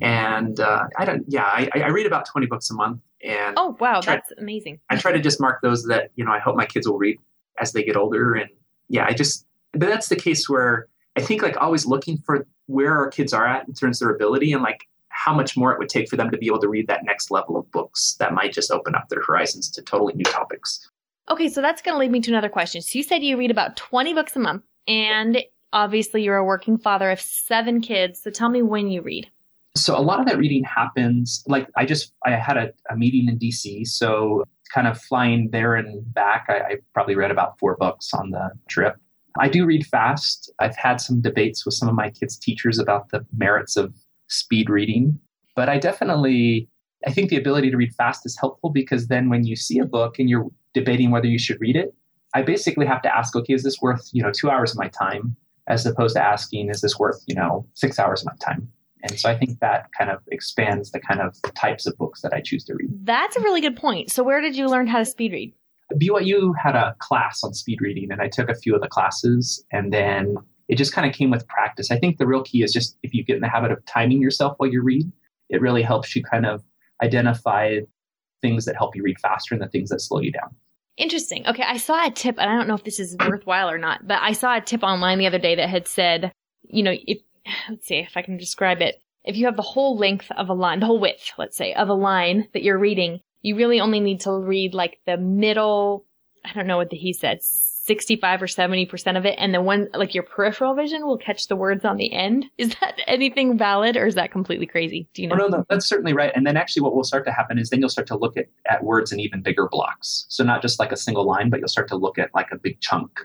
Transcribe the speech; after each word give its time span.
and 0.03 0.61
uh, 0.61 0.85
I 0.99 1.05
don't, 1.07 1.25
yeah, 1.27 1.45
I, 1.45 1.71
I, 1.75 1.89
read 1.89 2.05
about 2.05 2.27
20 2.27 2.47
books 2.49 2.71
a 2.71 2.75
month. 2.75 3.01
And 3.25 3.55
oh, 3.57 3.77
wow, 3.81 4.03
try, 4.03 4.17
that's 4.17 4.31
amazing. 4.37 4.79
I 4.91 4.97
try 4.97 5.13
to 5.13 5.21
just 5.21 5.41
mark 5.41 5.63
those 5.63 5.85
that, 5.87 6.11
you 6.17 6.25
know, 6.25 6.33
I 6.33 6.39
hope 6.39 6.55
my 6.55 6.67
kids 6.67 6.87
will 6.87 6.99
read 6.99 7.19
as 7.59 7.73
they 7.73 7.83
get 7.83 7.97
older. 7.97 8.35
And 8.35 8.51
yeah, 8.89 9.07
I 9.07 9.15
just, 9.15 9.46
but 9.79 9.89
that's 9.89 10.09
the 10.09 10.17
case 10.17 10.49
where 10.49 10.89
I 11.17 11.23
think 11.23 11.43
like 11.43 11.57
always 11.57 11.87
looking 11.87 12.19
for 12.19 12.47
where 12.67 12.97
our 12.97 13.09
kids 13.11 13.33
are 13.33 13.47
at 13.47 13.67
in 13.69 13.75
terms 13.75 14.01
of 14.01 14.07
their 14.07 14.15
ability 14.15 14.53
and 14.53 14.63
like 14.63 14.87
how 15.09 15.35
much 15.35 15.57
more 15.57 15.73
it 15.73 15.79
would 15.79 15.89
take 15.89 16.09
for 16.09 16.17
them 16.17 16.31
to 16.31 16.37
be 16.37 16.47
able 16.47 16.61
to 16.61 16.69
read 16.69 16.89
that 16.89 17.05
next 17.05 17.31
level 17.31 17.57
of 17.57 17.71
books 17.71 18.17
that 18.19 18.35
might 18.35 18.53
just 18.53 18.71
open 18.71 18.95
up 18.95 19.09
their 19.09 19.23
horizons 19.23 19.71
to 19.71 19.83
totally 19.83 20.13
new 20.15 20.25
topics. 20.25 20.89
Okay, 21.31 21.49
so 21.49 21.61
that's 21.61 21.83
going 21.83 21.95
to 21.95 21.99
lead 21.99 22.11
me 22.11 22.21
to 22.21 22.31
another 22.31 22.49
question. 22.49 22.83
So 22.83 22.99
you 22.99 23.03
said 23.03 23.23
you 23.23 23.37
read 23.37 23.51
about 23.51 23.77
20 23.77 24.13
books 24.15 24.37
a 24.37 24.39
month 24.39 24.63
and 24.87 25.43
obviously 25.73 26.23
you're 26.23 26.37
a 26.37 26.45
working 26.45 26.77
father 26.77 27.11
of 27.11 27.21
seven 27.21 27.81
kids. 27.81 28.21
So 28.21 28.31
tell 28.31 28.51
me 28.51 28.63
when 28.63 28.89
you 28.89 29.03
read 29.03 29.31
so 29.77 29.97
a 29.97 30.01
lot 30.01 30.19
of 30.19 30.27
that 30.27 30.39
reading 30.39 30.65
happens 30.65 31.45
like 31.47 31.69
i 31.77 31.85
just 31.85 32.13
i 32.25 32.31
had 32.31 32.57
a, 32.57 32.73
a 32.91 32.97
meeting 32.97 33.29
in 33.29 33.39
dc 33.39 33.87
so 33.87 34.43
kind 34.73 34.89
of 34.89 35.01
flying 35.01 35.51
there 35.51 35.75
and 35.75 36.13
back 36.13 36.47
I, 36.49 36.55
I, 36.55 36.77
probably 36.93 37.15
read 37.15 37.31
about 37.31 37.59
four 37.59 37.77
books 37.77 38.13
on 38.13 38.31
the 38.31 38.51
trip 38.69 38.97
i 39.41 39.49
do 39.49 39.65
read 39.65 39.87
fast 39.87 40.53
i've 40.59 40.77
had 40.77 41.01
some 41.01 41.21
debates 41.21 41.65
with 41.65 41.75
some 41.75 41.89
of 41.89 41.95
my 41.95 42.11
kids 42.11 42.37
teachers 42.37 42.79
about 42.79 43.09
the 43.11 43.25
merits 43.37 43.77
of 43.77 43.95
speed 44.29 44.69
reading 44.69 45.19
but 45.55 45.69
i 45.69 45.79
definitely 45.79 46.69
i 47.07 47.13
think 47.13 47.31
the 47.31 47.37
ability 47.37 47.71
to 47.71 47.77
read 47.77 47.95
fast 47.95 48.25
is 48.25 48.37
helpful 48.39 48.71
because 48.71 49.09
then 49.09 49.29
when 49.29 49.45
you 49.45 49.57
see 49.57 49.79
a 49.79 49.85
book 49.85 50.19
and 50.19 50.29
you're 50.29 50.47
debating 50.75 51.11
whether 51.11 51.27
you 51.27 51.39
should 51.39 51.61
read 51.61 51.77
it 51.77 51.95
i 52.35 52.43
basically 52.43 52.87
have 52.87 53.03
to 53.03 53.15
ask 53.15 53.35
okay 53.37 53.55
is 53.55 53.63
this 53.63 53.81
worth 53.81 54.09
you 54.13 54.23
know 54.23 54.33
two 54.33 54.51
hours 54.51 54.73
of 54.73 54.79
my 54.79 54.89
time 54.89 55.37
as 55.69 55.85
opposed 55.85 56.15
to 56.15 56.23
asking 56.23 56.71
is 56.71 56.81
this 56.81 56.99
worth 56.99 57.23
you 57.27 57.35
know 57.35 57.67
six 57.75 57.99
hours 57.99 58.23
of 58.23 58.27
my 58.27 58.37
time 58.45 58.69
and 59.09 59.19
so 59.21 59.31
I 59.31 59.37
think 59.37 59.61
that 59.61 59.89
kind 59.97 60.11
of 60.11 60.21
expands 60.29 60.91
the 60.91 61.01
kind 61.01 61.21
of 61.21 61.37
types 61.55 61.87
of 61.87 61.97
books 61.97 62.23
that 62.23 62.33
I 62.33 62.41
choose 62.41 62.65
to 62.65 62.75
read. 62.75 62.91
That's 63.05 63.37
a 63.37 63.41
really 63.41 63.61
good 63.61 63.77
point. 63.77 64.11
So 64.11 64.23
where 64.23 64.41
did 64.41 64.57
you 64.57 64.69
learn 64.69 64.87
how 64.87 64.99
to 64.99 65.05
speed 65.05 65.33
read? 65.33 65.55
BYU 65.95 66.53
had 66.61 66.75
a 66.75 66.95
class 66.99 67.43
on 67.45 67.55
speed 67.55 67.81
reading, 67.81 68.11
and 68.11 68.21
I 68.21 68.29
took 68.29 68.49
a 68.49 68.55
few 68.55 68.75
of 68.75 68.81
the 68.81 68.89
classes, 68.89 69.65
and 69.73 69.93
then 69.93 70.37
it 70.69 70.77
just 70.77 70.93
kind 70.93 71.09
of 71.09 71.15
came 71.15 71.31
with 71.31 71.47
practice. 71.49 71.91
I 71.91 71.99
think 71.99 72.19
the 72.19 72.27
real 72.27 72.43
key 72.43 72.63
is 72.63 72.73
just 72.73 72.97
if 73.03 73.15
you 73.15 73.25
get 73.25 73.37
in 73.37 73.43
the 73.43 73.49
habit 73.49 73.71
of 73.71 73.85
timing 73.87 74.21
yourself 74.21 74.55
while 74.59 74.71
you 74.71 74.83
read, 74.83 75.11
it 75.49 75.61
really 75.61 75.83
helps 75.83 76.17
you 76.17 76.25
kind 76.25 76.45
of 76.45 76.65
identify 77.03 77.79
things 78.43 78.65
that 78.65 78.77
help 78.77 78.97
you 78.97 79.03
read 79.03 79.19
faster 79.21 79.55
and 79.55 79.63
the 79.63 79.69
things 79.69 79.91
that 79.91 80.01
slow 80.01 80.21
you 80.21 80.33
down. 80.33 80.55
Interesting. 80.97 81.47
Okay, 81.47 81.63
I 81.63 81.77
saw 81.77 82.07
a 82.07 82.11
tip, 82.11 82.37
and 82.39 82.51
I 82.51 82.57
don't 82.57 82.67
know 82.67 82.75
if 82.75 82.85
this 82.85 82.99
is 82.99 83.17
worthwhile 83.29 83.71
or 83.71 83.79
not, 83.79 84.07
but 84.07 84.19
I 84.23 84.33
saw 84.33 84.57
a 84.57 84.61
tip 84.61 84.83
online 84.83 85.19
the 85.19 85.27
other 85.27 85.39
day 85.39 85.55
that 85.55 85.69
had 85.69 85.87
said, 85.87 86.33
you 86.63 86.83
know, 86.83 86.95
if 87.07 87.19
let's 87.69 87.87
see 87.87 87.97
if 87.97 88.17
I 88.17 88.23
can 88.23 88.37
describe 88.37 88.81
it. 88.81 88.97
If 89.25 89.37
you 89.37 89.47
have 89.47 89.57
the 89.57 89.63
whole 89.63 89.97
length 89.97 90.31
of 90.37 90.49
a 90.49 90.55
line, 90.55 90.81
the 90.81 90.87
whole 90.87 91.01
width, 91.01 91.33
let's 91.37 91.57
say, 91.57 91.75
of 91.75 91.89
a 91.89 91.95
line 91.95 92.49
that 92.53 92.63
you're 92.63 92.79
reading, 92.79 93.21
you 93.43 93.57
really 93.57 93.81
only 93.81 94.01
need 94.01 94.21
to 94.23 94.33
read 94.33 94.75
like 94.75 94.99
the 95.07 95.17
middle, 95.17 96.05
I 96.45 96.53
don't 96.53 96.67
know 96.67 96.77
what 96.77 96.91
the, 96.91 96.97
he 96.97 97.13
said, 97.13 97.43
65 97.43 98.43
or 98.43 98.47
70% 98.47 99.17
of 99.17 99.25
it. 99.25 99.37
And 99.39 99.55
the 99.55 99.61
one, 99.63 99.89
like 99.95 100.15
your 100.15 100.25
peripheral 100.25 100.75
vision 100.75 101.07
will 101.07 101.19
catch 101.19 101.47
the 101.47 101.55
words 101.55 101.85
on 101.85 101.97
the 101.97 102.13
end. 102.13 102.47
Is 102.59 102.75
that 102.81 103.01
anything 103.07 103.57
valid 103.57 103.97
or 103.97 104.07
is 104.07 104.17
that 104.17 104.33
completely 104.33 104.67
crazy? 104.67 105.09
Do 105.15 105.23
you 105.23 105.29
know? 105.29 105.37
Oh, 105.37 105.49
no, 105.49 105.59
no, 105.59 105.65
that's 105.71 105.87
certainly 105.87 106.13
right. 106.13 106.33
And 106.35 106.47
then 106.47 106.57
actually 106.57 106.83
what 106.83 106.97
will 106.97 107.05
start 107.05 107.25
to 107.27 107.33
happen 107.33 107.59
is 107.59 107.71
then 107.71 107.81
you'll 107.81 107.89
start 107.89 108.09
to 108.09 108.17
look 108.17 108.37
at, 108.37 108.47
at 108.69 108.83
words 108.83 109.13
in 109.13 109.21
even 109.21 109.41
bigger 109.41 109.69
blocks. 109.71 110.27
So 110.29 110.43
not 110.43 110.63
just 110.63 110.81
like 110.81 110.91
a 110.91 110.97
single 110.97 111.25
line, 111.25 111.49
but 111.49 111.61
you'll 111.61 111.69
start 111.69 111.89
to 111.89 111.97
look 111.97 112.19
at 112.19 112.35
like 112.35 112.49
a 112.51 112.57
big 112.57 112.81
chunk 112.81 113.21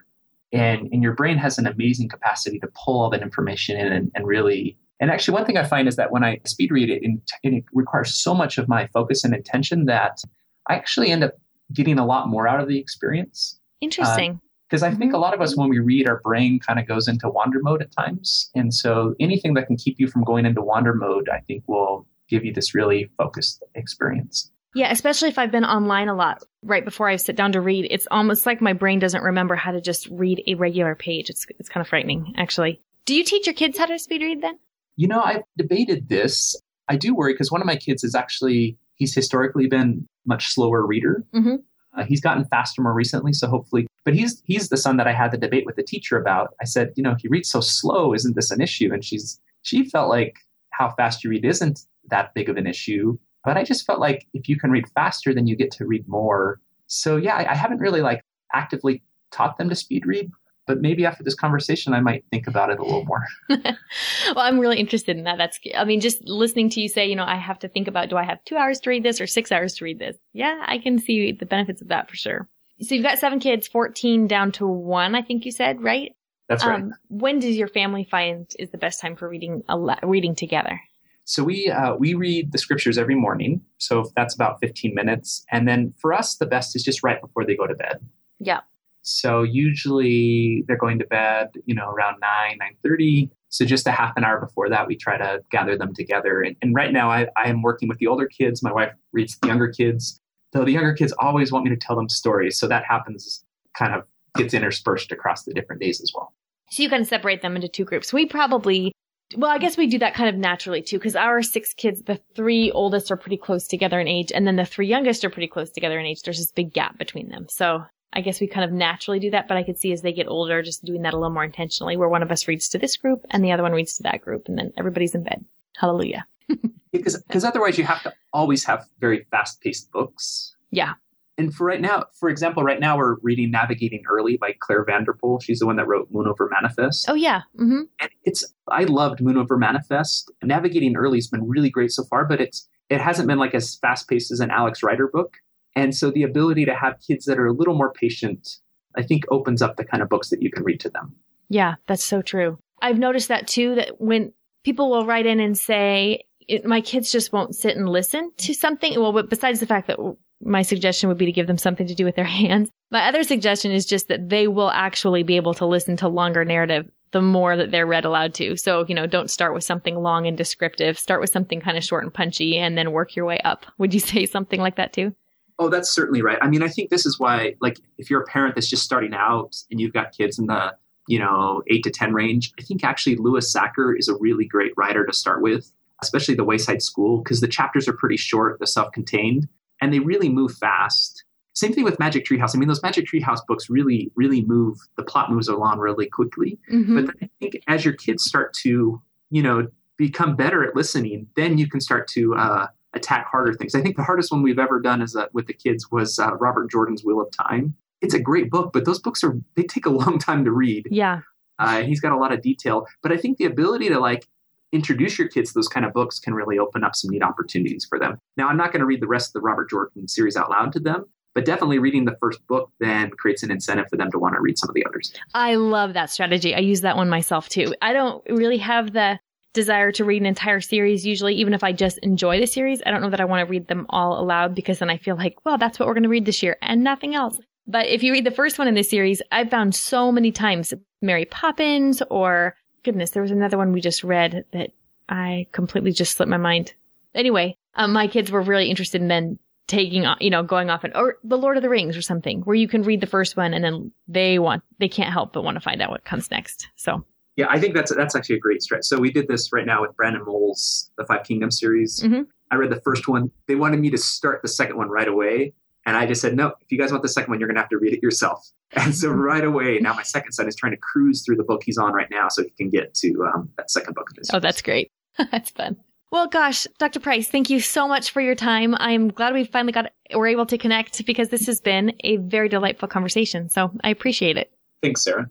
and, 0.51 0.89
and 0.91 1.01
your 1.01 1.13
brain 1.13 1.37
has 1.37 1.57
an 1.57 1.67
amazing 1.67 2.09
capacity 2.09 2.59
to 2.59 2.67
pull 2.67 2.99
all 2.99 3.09
that 3.09 3.21
information 3.21 3.77
in 3.77 3.91
and, 3.91 4.11
and 4.15 4.27
really 4.27 4.77
and 5.01 5.11
actually 5.11 5.33
one 5.33 5.45
thing 5.45 5.57
i 5.57 5.63
find 5.63 5.87
is 5.87 5.97
that 5.97 6.11
when 6.11 6.23
i 6.23 6.39
speed 6.45 6.71
read 6.71 6.89
it, 6.89 7.03
it 7.43 7.63
requires 7.73 8.13
so 8.21 8.33
much 8.33 8.57
of 8.57 8.69
my 8.69 8.87
focus 8.87 9.23
and 9.23 9.33
attention 9.33 9.85
that 9.85 10.21
i 10.69 10.75
actually 10.75 11.11
end 11.11 11.23
up 11.23 11.33
getting 11.73 11.99
a 11.99 12.05
lot 12.05 12.29
more 12.29 12.47
out 12.47 12.61
of 12.61 12.67
the 12.67 12.79
experience 12.79 13.59
interesting 13.81 14.39
because 14.71 14.83
uh, 14.83 14.87
I 14.87 14.91
think 14.91 15.11
mm-hmm. 15.11 15.15
a 15.15 15.19
lot 15.19 15.33
of 15.33 15.41
us, 15.41 15.57
when 15.57 15.67
we 15.67 15.79
read, 15.79 16.07
our 16.07 16.21
brain 16.21 16.57
kind 16.57 16.79
of 16.79 16.87
goes 16.87 17.09
into 17.09 17.27
wander 17.29 17.59
mode 17.61 17.81
at 17.81 17.91
times. 17.91 18.49
And 18.55 18.73
so 18.73 19.15
anything 19.19 19.53
that 19.55 19.67
can 19.67 19.75
keep 19.75 19.99
you 19.99 20.07
from 20.07 20.23
going 20.23 20.45
into 20.45 20.61
wander 20.61 20.93
mode, 20.93 21.27
I 21.27 21.41
think 21.41 21.65
will 21.67 22.07
give 22.29 22.45
you 22.45 22.53
this 22.53 22.73
really 22.73 23.11
focused 23.17 23.61
experience. 23.75 24.49
Yeah, 24.73 24.89
especially 24.89 25.27
if 25.27 25.37
I've 25.37 25.51
been 25.51 25.65
online 25.65 26.07
a 26.07 26.15
lot 26.15 26.43
right 26.63 26.85
before 26.85 27.09
I 27.09 27.17
sit 27.17 27.35
down 27.35 27.51
to 27.51 27.59
read. 27.59 27.87
It's 27.91 28.07
almost 28.09 28.45
like 28.45 28.61
my 28.61 28.71
brain 28.71 28.99
doesn't 28.99 29.21
remember 29.21 29.55
how 29.55 29.71
to 29.71 29.81
just 29.81 30.07
read 30.07 30.41
a 30.47 30.55
regular 30.55 30.95
page. 30.95 31.29
It's 31.29 31.45
it's 31.59 31.67
kind 31.67 31.81
of 31.81 31.89
frightening, 31.89 32.33
actually. 32.37 32.81
Do 33.05 33.13
you 33.13 33.25
teach 33.25 33.47
your 33.47 33.53
kids 33.53 33.77
how 33.77 33.87
to 33.87 33.99
speed 33.99 34.21
read 34.21 34.41
then? 34.41 34.57
You 34.97 35.07
know, 35.07 35.21
I've 35.21 35.43
debated 35.57 36.09
this. 36.09 36.55
I 36.87 36.95
do 36.95 37.15
worry 37.15 37.33
because 37.33 37.51
one 37.51 37.61
of 37.61 37.67
my 37.67 37.75
kids 37.75 38.03
is 38.03 38.15
actually 38.15 38.77
he's 38.95 39.15
historically 39.15 39.67
been 39.67 40.07
much 40.25 40.53
slower 40.53 40.85
reader. 40.85 41.25
Mm-hmm. 41.33 41.55
Uh, 41.97 42.05
he's 42.05 42.21
gotten 42.21 42.45
faster 42.45 42.81
more 42.81 42.93
recently, 42.93 43.33
so 43.33 43.47
hopefully. 43.47 43.87
But 44.05 44.13
he's 44.13 44.41
he's 44.45 44.69
the 44.69 44.77
son 44.77 44.97
that 44.97 45.07
I 45.07 45.13
had 45.13 45.31
the 45.31 45.37
debate 45.37 45.65
with 45.65 45.75
the 45.75 45.83
teacher 45.83 46.17
about. 46.17 46.53
I 46.61 46.65
said, 46.65 46.91
you 46.95 47.03
know, 47.03 47.15
he 47.19 47.27
reads 47.27 47.49
so 47.49 47.61
slow. 47.61 48.13
Isn't 48.13 48.35
this 48.35 48.51
an 48.51 48.61
issue? 48.61 48.91
And 48.93 49.03
she's 49.03 49.39
she 49.63 49.85
felt 49.85 50.09
like 50.09 50.37
how 50.71 50.91
fast 50.91 51.23
you 51.23 51.29
read 51.29 51.45
isn't 51.45 51.81
that 52.09 52.33
big 52.33 52.49
of 52.49 52.57
an 52.57 52.67
issue. 52.67 53.17
But 53.43 53.57
I 53.57 53.63
just 53.63 53.85
felt 53.85 53.99
like 53.99 54.27
if 54.33 54.47
you 54.47 54.57
can 54.57 54.71
read 54.71 54.87
faster, 54.93 55.33
then 55.33 55.47
you 55.47 55.55
get 55.55 55.71
to 55.71 55.85
read 55.85 56.07
more. 56.07 56.59
So 56.87 57.17
yeah, 57.17 57.35
I, 57.35 57.51
I 57.51 57.55
haven't 57.55 57.79
really 57.79 58.01
like 58.01 58.23
actively 58.53 59.03
taught 59.31 59.57
them 59.57 59.69
to 59.69 59.75
speed 59.75 60.05
read, 60.05 60.29
but 60.71 60.79
maybe 60.79 61.05
after 61.05 61.21
this 61.21 61.35
conversation, 61.35 61.93
I 61.93 61.99
might 61.99 62.23
think 62.31 62.47
about 62.47 62.69
it 62.69 62.79
a 62.79 62.83
little 62.83 63.03
more. 63.03 63.25
well, 63.49 64.37
I'm 64.37 64.57
really 64.57 64.79
interested 64.79 65.17
in 65.17 65.25
that. 65.25 65.37
That's, 65.37 65.59
I 65.75 65.83
mean, 65.83 65.99
just 65.99 66.23
listening 66.23 66.69
to 66.69 66.81
you 66.81 66.87
say, 66.87 67.05
you 67.09 67.15
know, 67.17 67.25
I 67.25 67.35
have 67.35 67.59
to 67.59 67.67
think 67.67 67.89
about, 67.89 68.09
do 68.09 68.15
I 68.15 68.23
have 68.23 68.41
two 68.45 68.55
hours 68.55 68.79
to 68.79 68.89
read 68.89 69.03
this 69.03 69.19
or 69.19 69.27
six 69.27 69.51
hours 69.51 69.73
to 69.75 69.83
read 69.83 69.99
this? 69.99 70.15
Yeah, 70.31 70.63
I 70.65 70.77
can 70.77 70.97
see 70.97 71.33
the 71.33 71.45
benefits 71.45 71.81
of 71.81 71.89
that 71.89 72.09
for 72.09 72.15
sure. 72.15 72.47
So 72.79 72.95
you've 72.95 73.03
got 73.03 73.19
seven 73.19 73.41
kids, 73.41 73.67
14 73.67 74.27
down 74.27 74.53
to 74.53 74.65
one, 74.65 75.13
I 75.13 75.23
think 75.23 75.43
you 75.43 75.51
said, 75.51 75.83
right? 75.83 76.13
That's 76.47 76.65
right. 76.65 76.81
Um, 76.81 76.93
when 77.09 77.39
does 77.39 77.57
your 77.57 77.67
family 77.67 78.07
find 78.09 78.49
is 78.57 78.71
the 78.71 78.77
best 78.77 79.01
time 79.01 79.17
for 79.17 79.27
reading, 79.27 79.63
a 79.67 80.07
reading 80.07 80.35
together? 80.35 80.79
So 81.25 81.43
we 81.43 81.69
uh, 81.69 81.95
we 81.95 82.13
read 82.13 82.53
the 82.53 82.57
scriptures 82.57 82.97
every 82.97 83.15
morning. 83.15 83.61
So 83.77 84.09
that's 84.15 84.33
about 84.33 84.59
15 84.59 84.95
minutes, 84.95 85.45
and 85.51 85.67
then 85.67 85.93
for 86.01 86.11
us, 86.11 86.35
the 86.35 86.47
best 86.47 86.75
is 86.75 86.83
just 86.83 87.03
right 87.03 87.21
before 87.21 87.45
they 87.45 87.55
go 87.55 87.67
to 87.67 87.75
bed. 87.75 87.99
Yeah. 88.39 88.61
So 89.03 89.43
usually 89.43 90.63
they're 90.67 90.77
going 90.77 90.99
to 90.99 91.05
bed, 91.05 91.49
you 91.65 91.75
know, 91.75 91.89
around 91.89 92.19
nine 92.21 92.57
nine 92.59 92.75
thirty. 92.83 93.31
So 93.49 93.65
just 93.65 93.87
a 93.87 93.91
half 93.91 94.13
an 94.15 94.23
hour 94.23 94.39
before 94.39 94.69
that, 94.69 94.87
we 94.87 94.95
try 94.95 95.17
to 95.17 95.41
gather 95.51 95.77
them 95.77 95.93
together. 95.93 96.41
And, 96.41 96.55
and 96.61 96.73
right 96.73 96.93
now, 96.93 97.09
I, 97.09 97.27
I 97.35 97.49
am 97.49 97.61
working 97.61 97.89
with 97.89 97.97
the 97.97 98.07
older 98.07 98.27
kids. 98.27 98.63
My 98.63 98.71
wife 98.71 98.93
reads 99.11 99.37
the 99.39 99.47
younger 99.47 99.67
kids. 99.67 100.19
Though 100.53 100.65
the 100.65 100.71
younger 100.71 100.93
kids 100.93 101.13
always 101.19 101.51
want 101.51 101.65
me 101.65 101.71
to 101.71 101.77
tell 101.77 101.95
them 101.95 102.09
stories, 102.09 102.59
so 102.59 102.67
that 102.67 102.83
happens 102.85 103.43
kind 103.77 103.93
of 103.93 104.03
gets 104.35 104.53
interspersed 104.53 105.11
across 105.11 105.43
the 105.43 105.53
different 105.53 105.81
days 105.81 106.01
as 106.01 106.11
well. 106.13 106.33
So 106.69 106.83
you 106.83 106.89
can 106.89 107.03
separate 107.03 107.41
them 107.41 107.55
into 107.55 107.67
two 107.67 107.85
groups. 107.85 108.13
We 108.13 108.25
probably 108.25 108.93
well, 109.37 109.49
I 109.49 109.57
guess 109.57 109.77
we 109.77 109.87
do 109.87 109.99
that 109.99 110.13
kind 110.13 110.29
of 110.29 110.35
naturally 110.35 110.81
too, 110.81 110.97
because 110.97 111.15
our 111.15 111.41
six 111.41 111.73
kids, 111.73 112.01
the 112.03 112.19
three 112.35 112.69
oldest 112.71 113.11
are 113.11 113.17
pretty 113.17 113.37
close 113.37 113.65
together 113.67 113.99
in 113.99 114.07
age, 114.07 114.31
and 114.33 114.45
then 114.45 114.57
the 114.57 114.65
three 114.65 114.87
youngest 114.87 115.23
are 115.23 115.29
pretty 115.29 115.47
close 115.47 115.71
together 115.71 115.99
in 115.99 116.05
age. 116.05 116.21
There's 116.21 116.37
this 116.37 116.51
big 116.51 116.73
gap 116.73 116.97
between 116.97 117.29
them. 117.29 117.47
So 117.49 117.83
I 118.13 118.21
guess 118.21 118.41
we 118.41 118.47
kind 118.47 118.65
of 118.65 118.71
naturally 118.71 119.19
do 119.19 119.31
that, 119.31 119.47
but 119.47 119.57
I 119.57 119.63
could 119.63 119.77
see 119.77 119.91
as 119.91 120.01
they 120.01 120.11
get 120.11 120.27
older, 120.27 120.61
just 120.61 120.83
doing 120.83 121.01
that 121.03 121.13
a 121.13 121.17
little 121.17 121.33
more 121.33 121.43
intentionally, 121.43 121.97
where 121.97 122.09
one 122.09 122.23
of 122.23 122.31
us 122.31 122.47
reads 122.47 122.67
to 122.69 122.77
this 122.77 122.97
group 122.97 123.25
and 123.29 123.43
the 123.43 123.51
other 123.51 123.63
one 123.63 123.71
reads 123.71 123.95
to 123.97 124.03
that 124.03 124.21
group, 124.21 124.47
and 124.47 124.57
then 124.57 124.73
everybody's 124.77 125.15
in 125.15 125.23
bed. 125.23 125.45
Hallelujah. 125.77 126.25
because 126.91 127.21
because 127.23 127.43
otherwise 127.43 127.77
you 127.77 127.85
have 127.85 128.03
to 128.03 128.13
always 128.33 128.63
have 128.65 128.85
very 128.99 129.25
fast 129.31 129.61
paced 129.61 129.91
books. 129.91 130.55
Yeah. 130.71 130.93
And 131.37 131.53
for 131.53 131.65
right 131.65 131.81
now, 131.81 132.05
for 132.19 132.29
example, 132.29 132.63
right 132.63 132.79
now 132.79 132.97
we're 132.97 133.15
reading 133.21 133.49
Navigating 133.51 134.03
Early 134.07 134.37
by 134.37 134.53
Clare 134.59 134.83
Vanderpool. 134.83 135.39
She's 135.39 135.59
the 135.59 135.65
one 135.65 135.77
that 135.77 135.87
wrote 135.87 136.09
Moon 136.11 136.27
Over 136.27 136.49
Manifest. 136.51 137.09
Oh 137.09 137.15
yeah. 137.15 137.41
Mm-hmm. 137.57 137.83
And 137.99 138.11
it's 138.25 138.43
I 138.67 138.83
loved 138.83 139.21
Moon 139.21 139.37
Over 139.37 139.57
Manifest. 139.57 140.31
Navigating 140.43 140.95
Early 140.95 141.17
has 141.17 141.27
been 141.27 141.47
really 141.47 141.69
great 141.69 141.91
so 141.91 142.03
far, 142.03 142.25
but 142.25 142.41
it's 142.41 142.67
it 142.89 142.99
hasn't 142.99 143.27
been 143.27 143.39
like 143.39 143.55
as 143.55 143.75
fast 143.77 144.09
paced 144.09 144.31
as 144.31 144.41
an 144.41 144.51
Alex 144.51 144.83
Rider 144.83 145.07
book. 145.07 145.37
And 145.75 145.95
so 145.95 146.11
the 146.11 146.23
ability 146.23 146.65
to 146.65 146.75
have 146.75 146.99
kids 147.05 147.25
that 147.25 147.39
are 147.39 147.47
a 147.47 147.53
little 147.53 147.75
more 147.75 147.93
patient, 147.93 148.57
I 148.95 149.03
think 149.03 149.23
opens 149.29 149.61
up 149.61 149.77
the 149.77 149.85
kind 149.85 150.03
of 150.03 150.09
books 150.09 150.29
that 150.29 150.41
you 150.41 150.51
can 150.51 150.63
read 150.63 150.79
to 150.81 150.89
them. 150.89 151.15
Yeah, 151.49 151.75
that's 151.87 152.03
so 152.03 152.21
true. 152.21 152.57
I've 152.81 152.99
noticed 152.99 153.27
that 153.27 153.47
too, 153.47 153.75
that 153.75 154.01
when 154.01 154.33
people 154.63 154.89
will 154.89 155.05
write 155.05 155.25
in 155.25 155.39
and 155.39 155.57
say, 155.57 156.23
my 156.65 156.81
kids 156.81 157.11
just 157.11 157.31
won't 157.31 157.55
sit 157.55 157.77
and 157.77 157.87
listen 157.87 158.31
to 158.37 158.53
something. 158.53 158.99
Well, 158.99 159.23
besides 159.23 159.59
the 159.59 159.65
fact 159.65 159.87
that 159.87 159.99
my 160.41 160.63
suggestion 160.63 161.07
would 161.07 161.17
be 161.17 161.25
to 161.25 161.31
give 161.31 161.47
them 161.47 161.57
something 161.57 161.87
to 161.87 161.95
do 161.95 162.05
with 162.05 162.15
their 162.15 162.25
hands, 162.41 162.69
my 162.89 163.07
other 163.07 163.23
suggestion 163.23 163.71
is 163.71 163.85
just 163.85 164.07
that 164.07 164.29
they 164.29 164.47
will 164.47 164.71
actually 164.71 165.23
be 165.23 165.35
able 165.35 165.53
to 165.55 165.65
listen 165.65 165.97
to 165.97 166.07
longer 166.07 166.43
narrative 166.43 166.89
the 167.11 167.21
more 167.21 167.57
that 167.57 167.71
they're 167.71 167.85
read 167.85 168.05
aloud 168.05 168.33
to. 168.35 168.55
So, 168.55 168.85
you 168.87 168.95
know, 168.95 169.05
don't 169.05 169.29
start 169.29 169.53
with 169.53 169.65
something 169.65 169.95
long 169.95 170.27
and 170.27 170.37
descriptive. 170.37 170.97
Start 170.97 171.19
with 171.19 171.29
something 171.29 171.59
kind 171.59 171.77
of 171.77 171.83
short 171.83 172.03
and 172.03 172.13
punchy 172.13 172.57
and 172.57 172.77
then 172.77 172.93
work 172.93 173.15
your 173.15 173.25
way 173.25 173.39
up. 173.43 173.65
Would 173.77 173.93
you 173.93 173.99
say 173.99 174.25
something 174.25 174.59
like 174.59 174.77
that 174.77 174.93
too? 174.93 175.13
Oh, 175.61 175.69
that's 175.69 175.93
certainly 175.93 176.23
right. 176.23 176.39
I 176.41 176.47
mean, 176.47 176.63
I 176.63 176.67
think 176.67 176.89
this 176.89 177.05
is 177.05 177.19
why, 177.19 177.53
like, 177.61 177.79
if 177.99 178.09
you're 178.09 178.23
a 178.23 178.25
parent 178.25 178.55
that's 178.55 178.67
just 178.67 178.81
starting 178.81 179.13
out 179.13 179.55
and 179.69 179.79
you've 179.79 179.93
got 179.93 180.11
kids 180.11 180.39
in 180.39 180.47
the, 180.47 180.75
you 181.07 181.19
know, 181.19 181.61
eight 181.67 181.83
to 181.83 181.91
10 181.91 182.13
range, 182.15 182.51
I 182.59 182.63
think 182.63 182.83
actually 182.83 183.15
Louis 183.17 183.45
Sachar 183.55 183.93
is 183.95 184.07
a 184.07 184.15
really 184.15 184.45
great 184.45 184.71
writer 184.75 185.05
to 185.05 185.13
start 185.13 185.43
with, 185.43 185.71
especially 186.01 186.33
The 186.33 186.43
Wayside 186.43 186.81
School, 186.81 187.19
because 187.19 187.41
the 187.41 187.47
chapters 187.47 187.87
are 187.87 187.93
pretty 187.93 188.17
short, 188.17 188.57
they're 188.57 188.65
self 188.65 188.91
contained, 188.91 189.47
and 189.81 189.93
they 189.93 189.99
really 189.99 190.29
move 190.29 190.51
fast. 190.55 191.25
Same 191.53 191.73
thing 191.73 191.83
with 191.83 191.99
Magic 191.99 192.25
Treehouse. 192.25 192.55
I 192.55 192.57
mean, 192.57 192.67
those 192.67 192.81
Magic 192.81 193.05
Treehouse 193.05 193.45
books 193.47 193.69
really, 193.69 194.11
really 194.15 194.41
move, 194.41 194.79
the 194.97 195.03
plot 195.03 195.31
moves 195.31 195.47
along 195.47 195.77
really 195.77 196.07
quickly. 196.07 196.57
Mm-hmm. 196.73 196.95
But 196.95 197.05
then 197.05 197.15
I 197.21 197.29
think 197.39 197.61
as 197.67 197.85
your 197.85 197.93
kids 197.93 198.23
start 198.23 198.55
to, 198.63 198.99
you 199.29 199.43
know, 199.43 199.67
become 199.95 200.35
better 200.35 200.63
at 200.63 200.75
listening, 200.75 201.27
then 201.35 201.59
you 201.59 201.69
can 201.69 201.81
start 201.81 202.07
to, 202.13 202.33
uh, 202.33 202.67
attack 202.93 203.27
harder 203.29 203.53
things. 203.53 203.75
I 203.75 203.81
think 203.81 203.95
the 203.95 204.03
hardest 204.03 204.31
one 204.31 204.41
we've 204.41 204.59
ever 204.59 204.79
done 204.79 205.01
as 205.01 205.15
a, 205.15 205.29
with 205.33 205.47
the 205.47 205.53
kids 205.53 205.91
was 205.91 206.19
uh, 206.19 206.35
Robert 206.35 206.69
Jordan's 206.69 207.03
Wheel 207.03 207.21
of 207.21 207.31
Time. 207.31 207.75
It's 208.01 208.13
a 208.13 208.19
great 208.19 208.49
book, 208.49 208.71
but 208.73 208.85
those 208.85 208.99
books 208.99 209.23
are 209.23 209.35
they 209.55 209.63
take 209.63 209.85
a 209.85 209.89
long 210.01 210.19
time 210.19 210.43
to 210.45 210.51
read. 210.51 210.87
Yeah. 210.91 211.21
Uh, 211.59 211.83
he's 211.83 211.99
got 211.99 212.11
a 212.11 212.17
lot 212.17 212.33
of 212.33 212.41
detail, 212.41 212.87
but 213.03 213.11
I 213.11 213.17
think 213.17 213.37
the 213.37 213.45
ability 213.45 213.89
to 213.89 213.99
like 213.99 214.27
introduce 214.71 215.19
your 215.19 215.27
kids 215.27 215.51
to 215.51 215.59
those 215.59 215.67
kind 215.67 215.85
of 215.85 215.93
books 215.93 216.19
can 216.19 216.33
really 216.33 216.57
open 216.57 216.83
up 216.83 216.95
some 216.95 217.11
neat 217.11 217.21
opportunities 217.21 217.85
for 217.85 217.99
them. 217.99 218.17
Now, 218.37 218.47
I'm 218.47 218.57
not 218.57 218.71
going 218.71 218.79
to 218.79 218.85
read 218.85 219.01
the 219.01 219.07
rest 219.07 219.29
of 219.29 219.33
the 219.33 219.41
Robert 219.41 219.69
Jordan 219.69 220.07
series 220.07 220.37
out 220.37 220.49
loud 220.49 220.71
to 220.73 220.79
them, 220.79 221.05
but 221.35 221.45
definitely 221.45 221.79
reading 221.79 222.05
the 222.05 222.15
first 222.19 222.45
book 222.47 222.71
then 222.79 223.11
creates 223.11 223.43
an 223.43 223.51
incentive 223.51 223.87
for 223.89 223.97
them 223.97 224.09
to 224.11 224.19
want 224.19 224.35
to 224.35 224.41
read 224.41 224.57
some 224.57 224.69
of 224.69 224.75
the 224.75 224.85
others. 224.85 225.13
I 225.33 225.55
love 225.55 225.93
that 225.93 226.09
strategy. 226.09 226.55
I 226.55 226.59
use 226.59 226.81
that 226.81 226.95
one 226.95 227.09
myself 227.09 227.49
too. 227.49 227.73
I 227.81 227.93
don't 227.93 228.23
really 228.29 228.57
have 228.57 228.93
the 228.93 229.19
desire 229.53 229.91
to 229.91 230.05
read 230.05 230.21
an 230.21 230.25
entire 230.25 230.61
series 230.61 231.05
usually 231.05 231.35
even 231.35 231.53
if 231.53 231.63
i 231.63 231.71
just 231.71 231.97
enjoy 231.99 232.39
the 232.39 232.45
series 232.45 232.81
i 232.85 232.91
don't 232.91 233.01
know 233.01 233.09
that 233.09 233.21
i 233.21 233.25
want 233.25 233.45
to 233.45 233.51
read 233.51 233.67
them 233.67 233.85
all 233.89 234.19
aloud 234.19 234.55
because 234.55 234.79
then 234.79 234.89
i 234.89 234.97
feel 234.97 235.15
like 235.15 235.35
well 235.45 235.57
that's 235.57 235.79
what 235.79 235.87
we're 235.87 235.93
going 235.93 236.03
to 236.03 236.09
read 236.09 236.25
this 236.25 236.43
year 236.43 236.57
and 236.61 236.83
nothing 236.83 237.15
else. 237.15 237.39
But 237.67 237.85
if 237.85 238.01
you 238.01 238.11
read 238.11 238.25
the 238.25 238.31
first 238.31 238.57
one 238.57 238.67
in 238.67 238.75
this 238.75 238.89
series 238.89 239.21
i've 239.31 239.49
found 239.49 239.75
so 239.75 240.11
many 240.11 240.31
times 240.31 240.73
mary 241.01 241.25
poppins 241.25 242.01
or 242.09 242.55
goodness 242.83 243.11
there 243.11 243.21
was 243.21 243.31
another 243.31 243.57
one 243.57 243.71
we 243.71 243.81
just 243.81 244.03
read 244.03 244.45
that 244.51 244.71
i 245.09 245.47
completely 245.51 245.91
just 245.91 246.15
slipped 246.15 246.29
my 246.29 246.37
mind. 246.37 246.73
Anyway 247.13 247.57
um, 247.75 247.93
my 247.93 248.07
kids 248.07 248.31
were 248.31 248.41
really 248.41 248.69
interested 248.69 249.01
in 249.01 249.07
then 249.07 249.37
taking 249.67 250.05
you 250.19 250.29
know 250.29 250.43
going 250.43 250.69
off 250.69 250.83
and 250.83 250.95
or 250.95 251.17
the 251.23 251.37
lord 251.37 251.55
of 251.55 251.63
the 251.63 251.69
rings 251.69 251.95
or 251.95 252.01
something 252.01 252.41
where 252.41 252.55
you 252.55 252.67
can 252.67 252.83
read 252.83 252.99
the 252.99 253.07
first 253.07 253.37
one 253.37 253.53
and 253.53 253.63
then 253.63 253.91
they 254.07 254.37
want 254.37 254.63
they 254.79 254.89
can't 254.89 255.13
help 255.13 255.31
but 255.31 255.43
want 255.43 255.55
to 255.55 255.61
find 255.61 255.81
out 255.81 255.89
what 255.89 256.03
comes 256.03 256.29
next. 256.29 256.67
So 256.75 257.05
yeah, 257.35 257.47
I 257.49 257.59
think 257.59 257.73
that's 257.73 257.93
that's 257.95 258.15
actually 258.15 258.35
a 258.37 258.39
great 258.39 258.61
stretch. 258.61 258.83
So 258.83 258.99
we 258.99 259.11
did 259.11 259.27
this 259.27 259.51
right 259.53 259.65
now 259.65 259.81
with 259.81 259.95
Brandon 259.95 260.23
Mull's 260.25 260.91
The 260.97 261.05
Five 261.05 261.23
Kingdoms 261.23 261.59
series. 261.59 262.01
Mhm. 262.01 262.27
I 262.51 262.55
read 262.55 262.69
the 262.69 262.81
first 262.81 263.07
one. 263.07 263.31
They 263.47 263.55
wanted 263.55 263.79
me 263.79 263.89
to 263.91 263.97
start 263.97 264.41
the 264.41 264.49
second 264.49 264.77
one 264.77 264.89
right 264.89 265.07
away. 265.07 265.53
And 265.85 265.97
I 265.97 266.05
just 266.05 266.21
said, 266.21 266.35
no, 266.35 266.47
if 266.61 266.71
you 266.71 266.77
guys 266.77 266.91
want 266.91 267.01
the 267.01 267.09
second 267.09 267.31
one, 267.31 267.39
you're 267.39 267.47
going 267.47 267.55
to 267.55 267.61
have 267.61 267.69
to 267.69 267.77
read 267.77 267.93
it 267.93 268.03
yourself. 268.03 268.47
And 268.73 268.95
so 268.95 269.09
right 269.09 269.43
away, 269.43 269.79
now 269.79 269.93
my 269.93 270.03
second 270.03 270.31
son 270.31 270.47
is 270.47 270.55
trying 270.55 270.71
to 270.71 270.77
cruise 270.77 271.25
through 271.25 271.35
the 271.35 271.43
book 271.43 271.61
he's 271.65 271.77
on 271.77 271.91
right 271.91 272.09
now 272.09 272.29
so 272.29 272.41
he 272.41 272.51
can 272.51 272.69
get 272.69 272.93
to 272.95 273.25
um, 273.25 273.49
that 273.57 273.69
second 273.69 273.95
book. 273.95 274.09
Of 274.11 274.17
his 274.17 274.29
Oh, 274.33 274.39
that's 274.39 274.61
great. 274.61 274.89
that's 275.31 275.49
fun. 275.49 275.75
Well, 276.09 276.27
gosh, 276.27 276.67
Dr. 276.77 277.01
Price, 277.01 277.27
thank 277.27 277.49
you 277.49 277.59
so 277.59 277.85
much 277.85 278.11
for 278.11 278.21
your 278.21 278.35
time. 278.35 278.75
I'm 278.79 279.09
glad 279.09 279.33
we 279.33 279.43
finally 279.43 279.73
got, 279.73 279.91
we're 280.13 280.27
able 280.27 280.45
to 280.45 280.57
connect 280.57 281.05
because 281.05 281.29
this 281.29 281.45
has 281.47 281.59
been 281.59 281.93
a 282.05 282.15
very 282.17 282.47
delightful 282.47 282.87
conversation. 282.87 283.49
So 283.49 283.71
I 283.83 283.89
appreciate 283.89 284.37
it. 284.37 284.51
Thanks, 284.81 285.03
Sarah. 285.03 285.27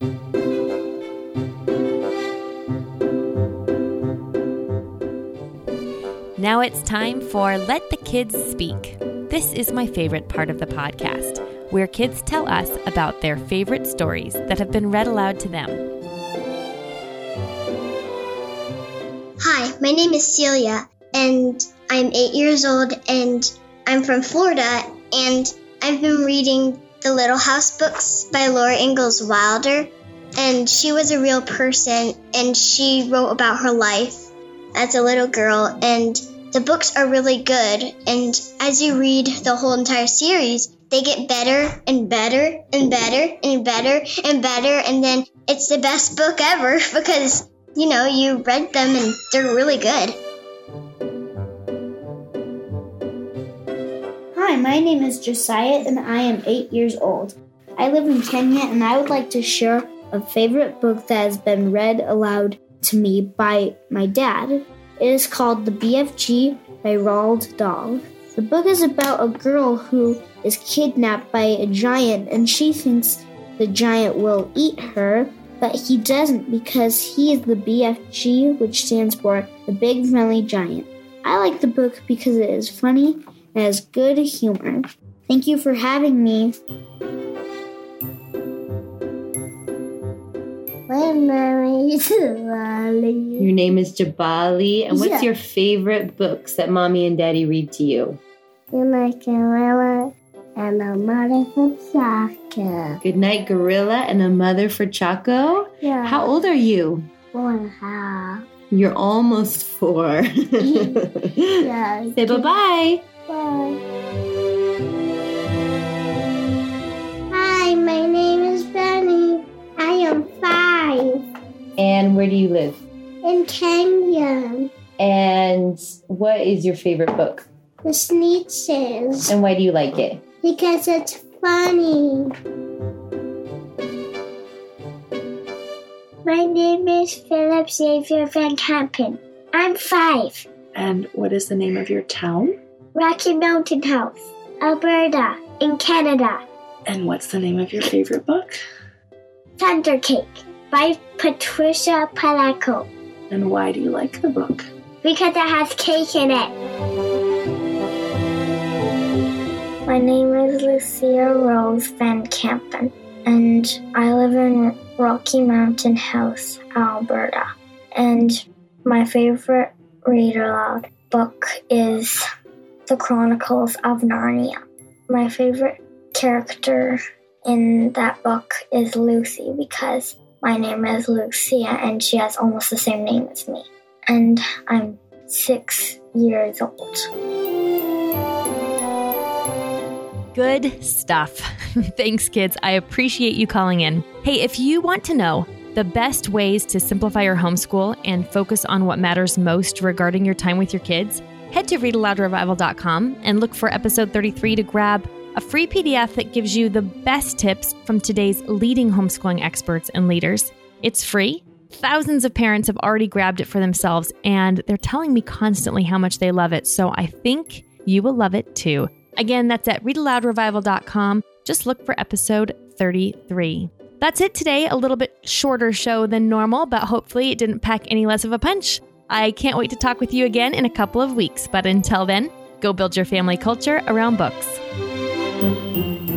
Now 6.41 6.61
it's 6.61 6.83
time 6.83 7.21
for 7.21 7.59
Let 7.59 7.91
the 7.91 7.99
Kids 7.99 8.35
Speak. 8.51 8.97
This 9.29 9.53
is 9.53 9.73
my 9.73 9.87
favorite 9.87 10.27
part 10.27 10.49
of 10.49 10.59
the 10.59 10.65
podcast, 10.65 11.39
where 11.71 11.87
kids 11.87 12.23
tell 12.23 12.49
us 12.49 12.71
about 12.87 13.21
their 13.21 13.37
favorite 13.37 13.87
stories 13.87 14.33
that 14.33 14.59
have 14.59 14.73
been 14.73 14.91
read 14.91 15.07
aloud 15.07 15.39
to 15.41 15.51
them. 15.51 15.69
Hi, 19.39 19.71
my 19.83 19.93
name 19.93 20.15
is 20.15 20.35
Celia, 20.35 20.89
and 21.13 21.63
I'm 21.91 22.07
eight 22.07 22.33
years 22.33 22.65
old, 22.65 22.95
and 23.07 23.59
I'm 23.87 24.03
from 24.03 24.23
Florida, 24.23 24.83
and 25.13 25.55
I've 25.83 26.01
been 26.01 26.25
reading 26.25 26.81
the 27.03 27.13
Little 27.13 27.37
House 27.37 27.77
books 27.77 28.31
by 28.33 28.47
Laura 28.47 28.79
Ingalls 28.79 29.23
Wilder, 29.23 29.89
and 30.39 30.67
she 30.71 30.93
was 30.93 31.11
a 31.11 31.21
real 31.21 31.43
person, 31.43 32.15
and 32.33 32.57
she 32.57 33.11
wrote 33.11 33.29
about 33.29 33.59
her 33.59 33.73
life 33.73 34.30
as 34.75 34.95
a 34.95 35.03
little 35.03 35.29
girl, 35.29 35.79
and 35.83 36.17
the 36.53 36.61
books 36.61 36.97
are 36.97 37.09
really 37.09 37.43
good, 37.43 37.95
and 38.07 38.41
as 38.61 38.83
you 38.83 38.99
read 38.99 39.27
the 39.27 39.57
whole 39.57 39.75
entire 39.75 40.07
series, 40.07 40.77
they 40.91 41.03
get 41.03 41.29
better 41.29 41.83
and 41.87 42.09
better 42.09 42.65
and 42.73 42.91
better 42.91 43.39
and 43.43 43.65
better 43.65 44.05
and 44.25 44.43
better, 44.43 44.83
and 44.89 45.05
then 45.05 45.25
it's 45.49 45.69
the 45.69 45.79
best 45.79 46.17
book 46.17 46.39
ever 46.41 46.79
because 46.95 47.49
you 47.77 47.89
know, 47.89 48.07
you 48.07 48.39
read 48.39 48.73
them 48.73 48.97
and 48.97 49.15
they're 49.33 49.55
really 49.55 49.79
good. 49.79 50.15
Hi, 54.37 54.57
my 54.57 54.81
name 54.81 55.03
is 55.05 55.21
Josiah 55.21 55.85
and 55.87 55.99
I 55.99 56.23
am 56.23 56.43
eight 56.47 56.73
years 56.73 56.97
old. 56.97 57.35
I 57.79 57.89
live 57.89 58.07
in 58.07 58.23
Kenya 58.23 58.65
and 58.65 58.83
I 58.83 58.99
would 58.99 59.09
like 59.09 59.31
to 59.31 59.43
share 59.43 59.89
a 60.13 60.21
favorite 60.21 60.81
book 60.81 61.07
that 61.07 61.25
has 61.25 61.39
been 61.39 61.71
read 61.71 62.01
aloud 62.01 62.59
to 62.83 62.97
me 62.97 63.21
by 63.21 63.77
my 63.91 64.07
dad. 64.07 64.51
It 64.51 64.67
is 65.07 65.27
called 65.27 65.65
The 65.65 65.73
BFG 65.73 66.83
by 66.83 66.97
Roald 66.97 67.57
Dahl. 67.57 68.01
The 68.37 68.43
book 68.43 68.67
is 68.67 68.83
about 68.83 69.23
a 69.23 69.29
girl 69.29 69.77
who 69.77 70.21
is 70.45 70.59
kidnapped 70.59 71.33
by 71.33 71.43
a 71.43 71.67
giant 71.67 72.29
and 72.29 72.49
she 72.49 72.73
thinks 72.73 73.25
the 73.59 73.67
giant 73.67 74.17
will 74.17 74.51
eat 74.55 74.81
her, 74.81 75.29
but 75.59 75.75
he 75.75 75.99
doesn't 75.99 76.51
because 76.51 77.15
he 77.15 77.35
is 77.35 77.43
the 77.43 77.55
BFG, 77.55 78.59
which 78.59 78.87
stands 78.87 79.15
for 79.15 79.47
the 79.67 79.73
Big 79.73 80.09
Friendly 80.09 80.43
Giant. 80.43 80.87
I 81.25 81.37
like 81.37 81.61
the 81.61 81.67
book 81.67 82.01
because 82.07 82.37
it 82.37 82.49
is 82.49 82.71
funny 82.71 83.23
and 83.55 83.65
has 83.65 83.81
good 83.81 84.17
humor. 84.17 84.83
Thank 85.29 85.47
you 85.47 85.59
for 85.59 85.75
having 85.75 86.25
me. 86.25 86.55
My 90.91 91.13
name 91.13 91.89
is 91.89 92.11
Lolly. 92.11 93.13
Your 93.13 93.53
name 93.53 93.79
is 93.79 93.93
Jabali, 93.93 94.89
and 94.89 94.99
what's 94.99 95.23
Yeah. 95.23 95.23
your 95.23 95.37
favorite 95.37 96.17
books 96.17 96.57
that 96.57 96.69
mommy 96.69 97.07
and 97.07 97.17
daddy 97.17 97.47
read 97.47 97.71
to 97.79 97.85
you? 97.85 98.19
You 98.73 98.85
like 98.87 99.23
a 99.29 100.11
and 100.57 100.83
a 100.83 100.97
mother 100.97 101.47
for 101.55 101.71
soccer. 101.93 102.99
Good 103.05 103.17
night, 103.17 103.47
Gorilla, 103.47 103.99
and 104.11 104.21
a 104.21 104.29
mother 104.29 104.69
for 104.69 104.85
Choco. 104.85 105.69
Yeah. 105.81 106.05
How 106.07 106.27
old 106.27 106.45
are 106.45 106.53
you? 106.53 107.05
Four 107.31 107.53
and 107.53 107.67
a 107.67 107.69
half. 107.69 108.43
You're 108.71 108.95
almost 108.95 109.63
four. 109.63 110.23
Yeah. 111.39 112.03
Say 112.17 112.27
bye 112.27 112.37
bye. 112.43 113.03
Bye. 113.29 113.79
Hi, 117.31 117.75
my 117.77 118.07
name 118.07 118.43
is 118.43 118.65
Benny. 118.65 119.45
I 119.79 119.93
am 120.11 120.25
five 120.43 120.70
And 121.81 122.15
where 122.15 122.29
do 122.29 122.37
you 122.37 122.49
live? 122.49 122.77
in 123.23 123.45
Kenya. 123.47 124.71
And 124.99 125.79
what 126.07 126.41
is 126.41 126.65
your 126.65 126.77
favorite 126.77 127.17
book? 127.17 127.47
The 127.83 127.91
Sneetches. 127.91 129.31
And 129.31 129.43
why 129.43 129.55
do 129.55 129.63
you 129.63 129.73
like 129.73 129.99
it? 129.99 130.23
Because 130.43 130.89
it's 130.89 131.23
funny. 131.41 132.29
My 136.25 136.45
name 136.45 136.87
is 136.87 137.15
Philip 137.15 137.71
Xavier 137.71 138.27
Van 138.27 138.57
Campen. 138.57 139.19
I'm 139.53 139.75
five. 139.75 140.47
And 140.75 141.09
what 141.13 141.33
is 141.33 141.49
the 141.49 141.57
name 141.57 141.77
of 141.77 141.91
your 141.91 142.03
town? 142.03 142.59
Rocky 142.95 143.35
Mountain 143.35 143.83
House, 143.83 144.21
Alberta, 144.61 145.37
in 145.61 145.79
Canada. 145.79 146.47
And 146.87 147.07
what's 147.07 147.29
the 147.29 147.39
name 147.39 147.59
of 147.59 147.73
your 147.73 147.83
favorite 147.83 148.27
book? 148.27 148.53
Thunder 149.59 149.99
Cake 149.99 150.27
by 150.71 150.99
Patricia 151.19 152.09
Polacco. 152.15 152.89
And 153.31 153.51
why 153.51 153.73
do 153.73 153.81
you 153.81 153.91
like 153.91 154.21
the 154.23 154.29
book? 154.29 154.65
Because 155.03 155.35
it 155.35 155.49
has 155.49 155.75
cake 155.75 156.15
in 156.15 156.31
it. 156.31 156.51
My 159.87 159.99
name 159.99 160.33
is 160.35 160.63
Lucia 160.63 161.35
Rose 161.35 161.89
Van 161.89 162.27
Campen, 162.29 162.93
and 163.27 163.81
I 163.95 164.13
live 164.13 164.35
in 164.35 164.79
Rocky 164.99 165.43
Mountain 165.43 165.97
House, 165.97 166.61
Alberta. 166.77 167.45
And 167.97 168.31
my 168.85 169.05
favorite 169.05 169.73
read 170.07 170.37
aloud 170.37 170.89
book 171.11 171.47
is 171.69 172.25
The 172.87 172.97
Chronicles 172.97 173.75
of 173.83 174.03
Narnia. 174.03 174.63
My 175.09 175.29
favorite 175.29 175.83
character 176.15 177.01
in 177.45 177.93
that 177.95 178.23
book 178.23 178.55
is 178.73 178.95
Lucy 178.95 179.53
because 179.59 180.17
my 180.43 180.57
name 180.57 180.85
is 180.87 181.09
Lucia 181.09 181.69
and 181.69 182.03
she 182.03 182.17
has 182.17 182.37
almost 182.37 182.71
the 182.71 182.79
same 182.79 183.05
name 183.05 183.29
as 183.31 183.47
me. 183.47 183.63
And 184.09 184.41
I'm 184.67 184.99
six 185.27 185.99
years 186.15 186.61
old. 186.61 186.97
Good 190.35 190.83
stuff. 190.83 191.39
Thanks, 191.97 192.29
kids. 192.29 192.57
I 192.63 192.73
appreciate 192.73 193.35
you 193.35 193.47
calling 193.47 193.81
in. 193.81 194.03
Hey, 194.23 194.41
if 194.41 194.59
you 194.59 194.81
want 194.81 195.05
to 195.05 195.15
know 195.15 195.47
the 195.75 195.85
best 195.85 196.29
ways 196.31 196.65
to 196.67 196.81
simplify 196.81 197.23
your 197.23 197.37
homeschool 197.37 197.97
and 198.05 198.27
focus 198.27 198.65
on 198.65 198.87
what 198.87 198.99
matters 198.99 199.39
most 199.39 199.83
regarding 199.83 200.25
your 200.25 200.35
time 200.35 200.57
with 200.57 200.73
your 200.73 200.81
kids, 200.81 201.23
head 201.53 201.69
to 201.69 201.79
readaloudrevival.com 201.79 203.19
and 203.23 203.41
look 203.41 203.55
for 203.55 203.73
episode 203.73 204.13
33 204.13 204.57
to 204.57 204.63
grab 204.63 205.09
a 205.37 205.41
free 205.41 205.67
PDF 205.67 206.15
that 206.15 206.33
gives 206.33 206.57
you 206.57 206.69
the 206.69 206.83
best 206.83 207.39
tips 207.39 207.75
from 207.85 208.01
today's 208.01 208.43
leading 208.43 208.91
homeschooling 208.91 209.43
experts 209.43 209.91
and 209.95 210.09
leaders. 210.09 210.53
It's 210.83 211.05
free. 211.05 211.43
Thousands 211.71 212.25
of 212.25 212.35
parents 212.35 212.67
have 212.67 212.77
already 212.79 213.07
grabbed 213.07 213.41
it 213.41 213.47
for 213.47 213.61
themselves, 213.61 214.13
and 214.25 214.63
they're 214.67 214.77
telling 214.77 215.15
me 215.15 215.21
constantly 215.21 215.85
how 215.85 215.99
much 215.99 216.19
they 216.19 216.33
love 216.33 216.53
it. 216.53 216.67
So 216.67 216.93
I 216.95 217.07
think 217.07 217.65
you 217.87 218.03
will 218.03 218.15
love 218.15 218.35
it 218.35 218.55
too. 218.57 218.89
Again, 219.17 219.49
that's 219.49 219.69
at 219.69 219.85
readaloudrevival.com. 219.85 221.23
Just 221.45 221.67
look 221.67 221.85
for 221.85 221.99
episode 221.99 222.57
33. 222.77 223.71
That's 224.01 224.21
it 224.21 224.35
today. 224.35 224.67
A 224.67 224.77
little 224.77 224.97
bit 224.97 225.17
shorter 225.23 225.73
show 225.73 226.07
than 226.07 226.29
normal, 226.29 226.67
but 226.67 226.83
hopefully 226.85 227.31
it 227.31 227.39
didn't 227.39 227.61
pack 227.61 227.85
any 227.89 228.07
less 228.07 228.25
of 228.25 228.33
a 228.33 228.39
punch. 228.39 228.81
I 229.09 229.33
can't 229.33 229.59
wait 229.59 229.71
to 229.71 229.77
talk 229.77 230.01
with 230.01 230.15
you 230.15 230.25
again 230.25 230.55
in 230.55 230.65
a 230.65 230.71
couple 230.71 231.01
of 231.03 231.15
weeks. 231.15 231.47
But 231.47 231.67
until 231.67 232.07
then, 232.07 232.31
go 232.61 232.73
build 232.73 232.97
your 232.97 233.05
family 233.05 233.37
culture 233.37 233.83
around 233.87 234.17
books. 234.17 234.59
Música 235.41 236.10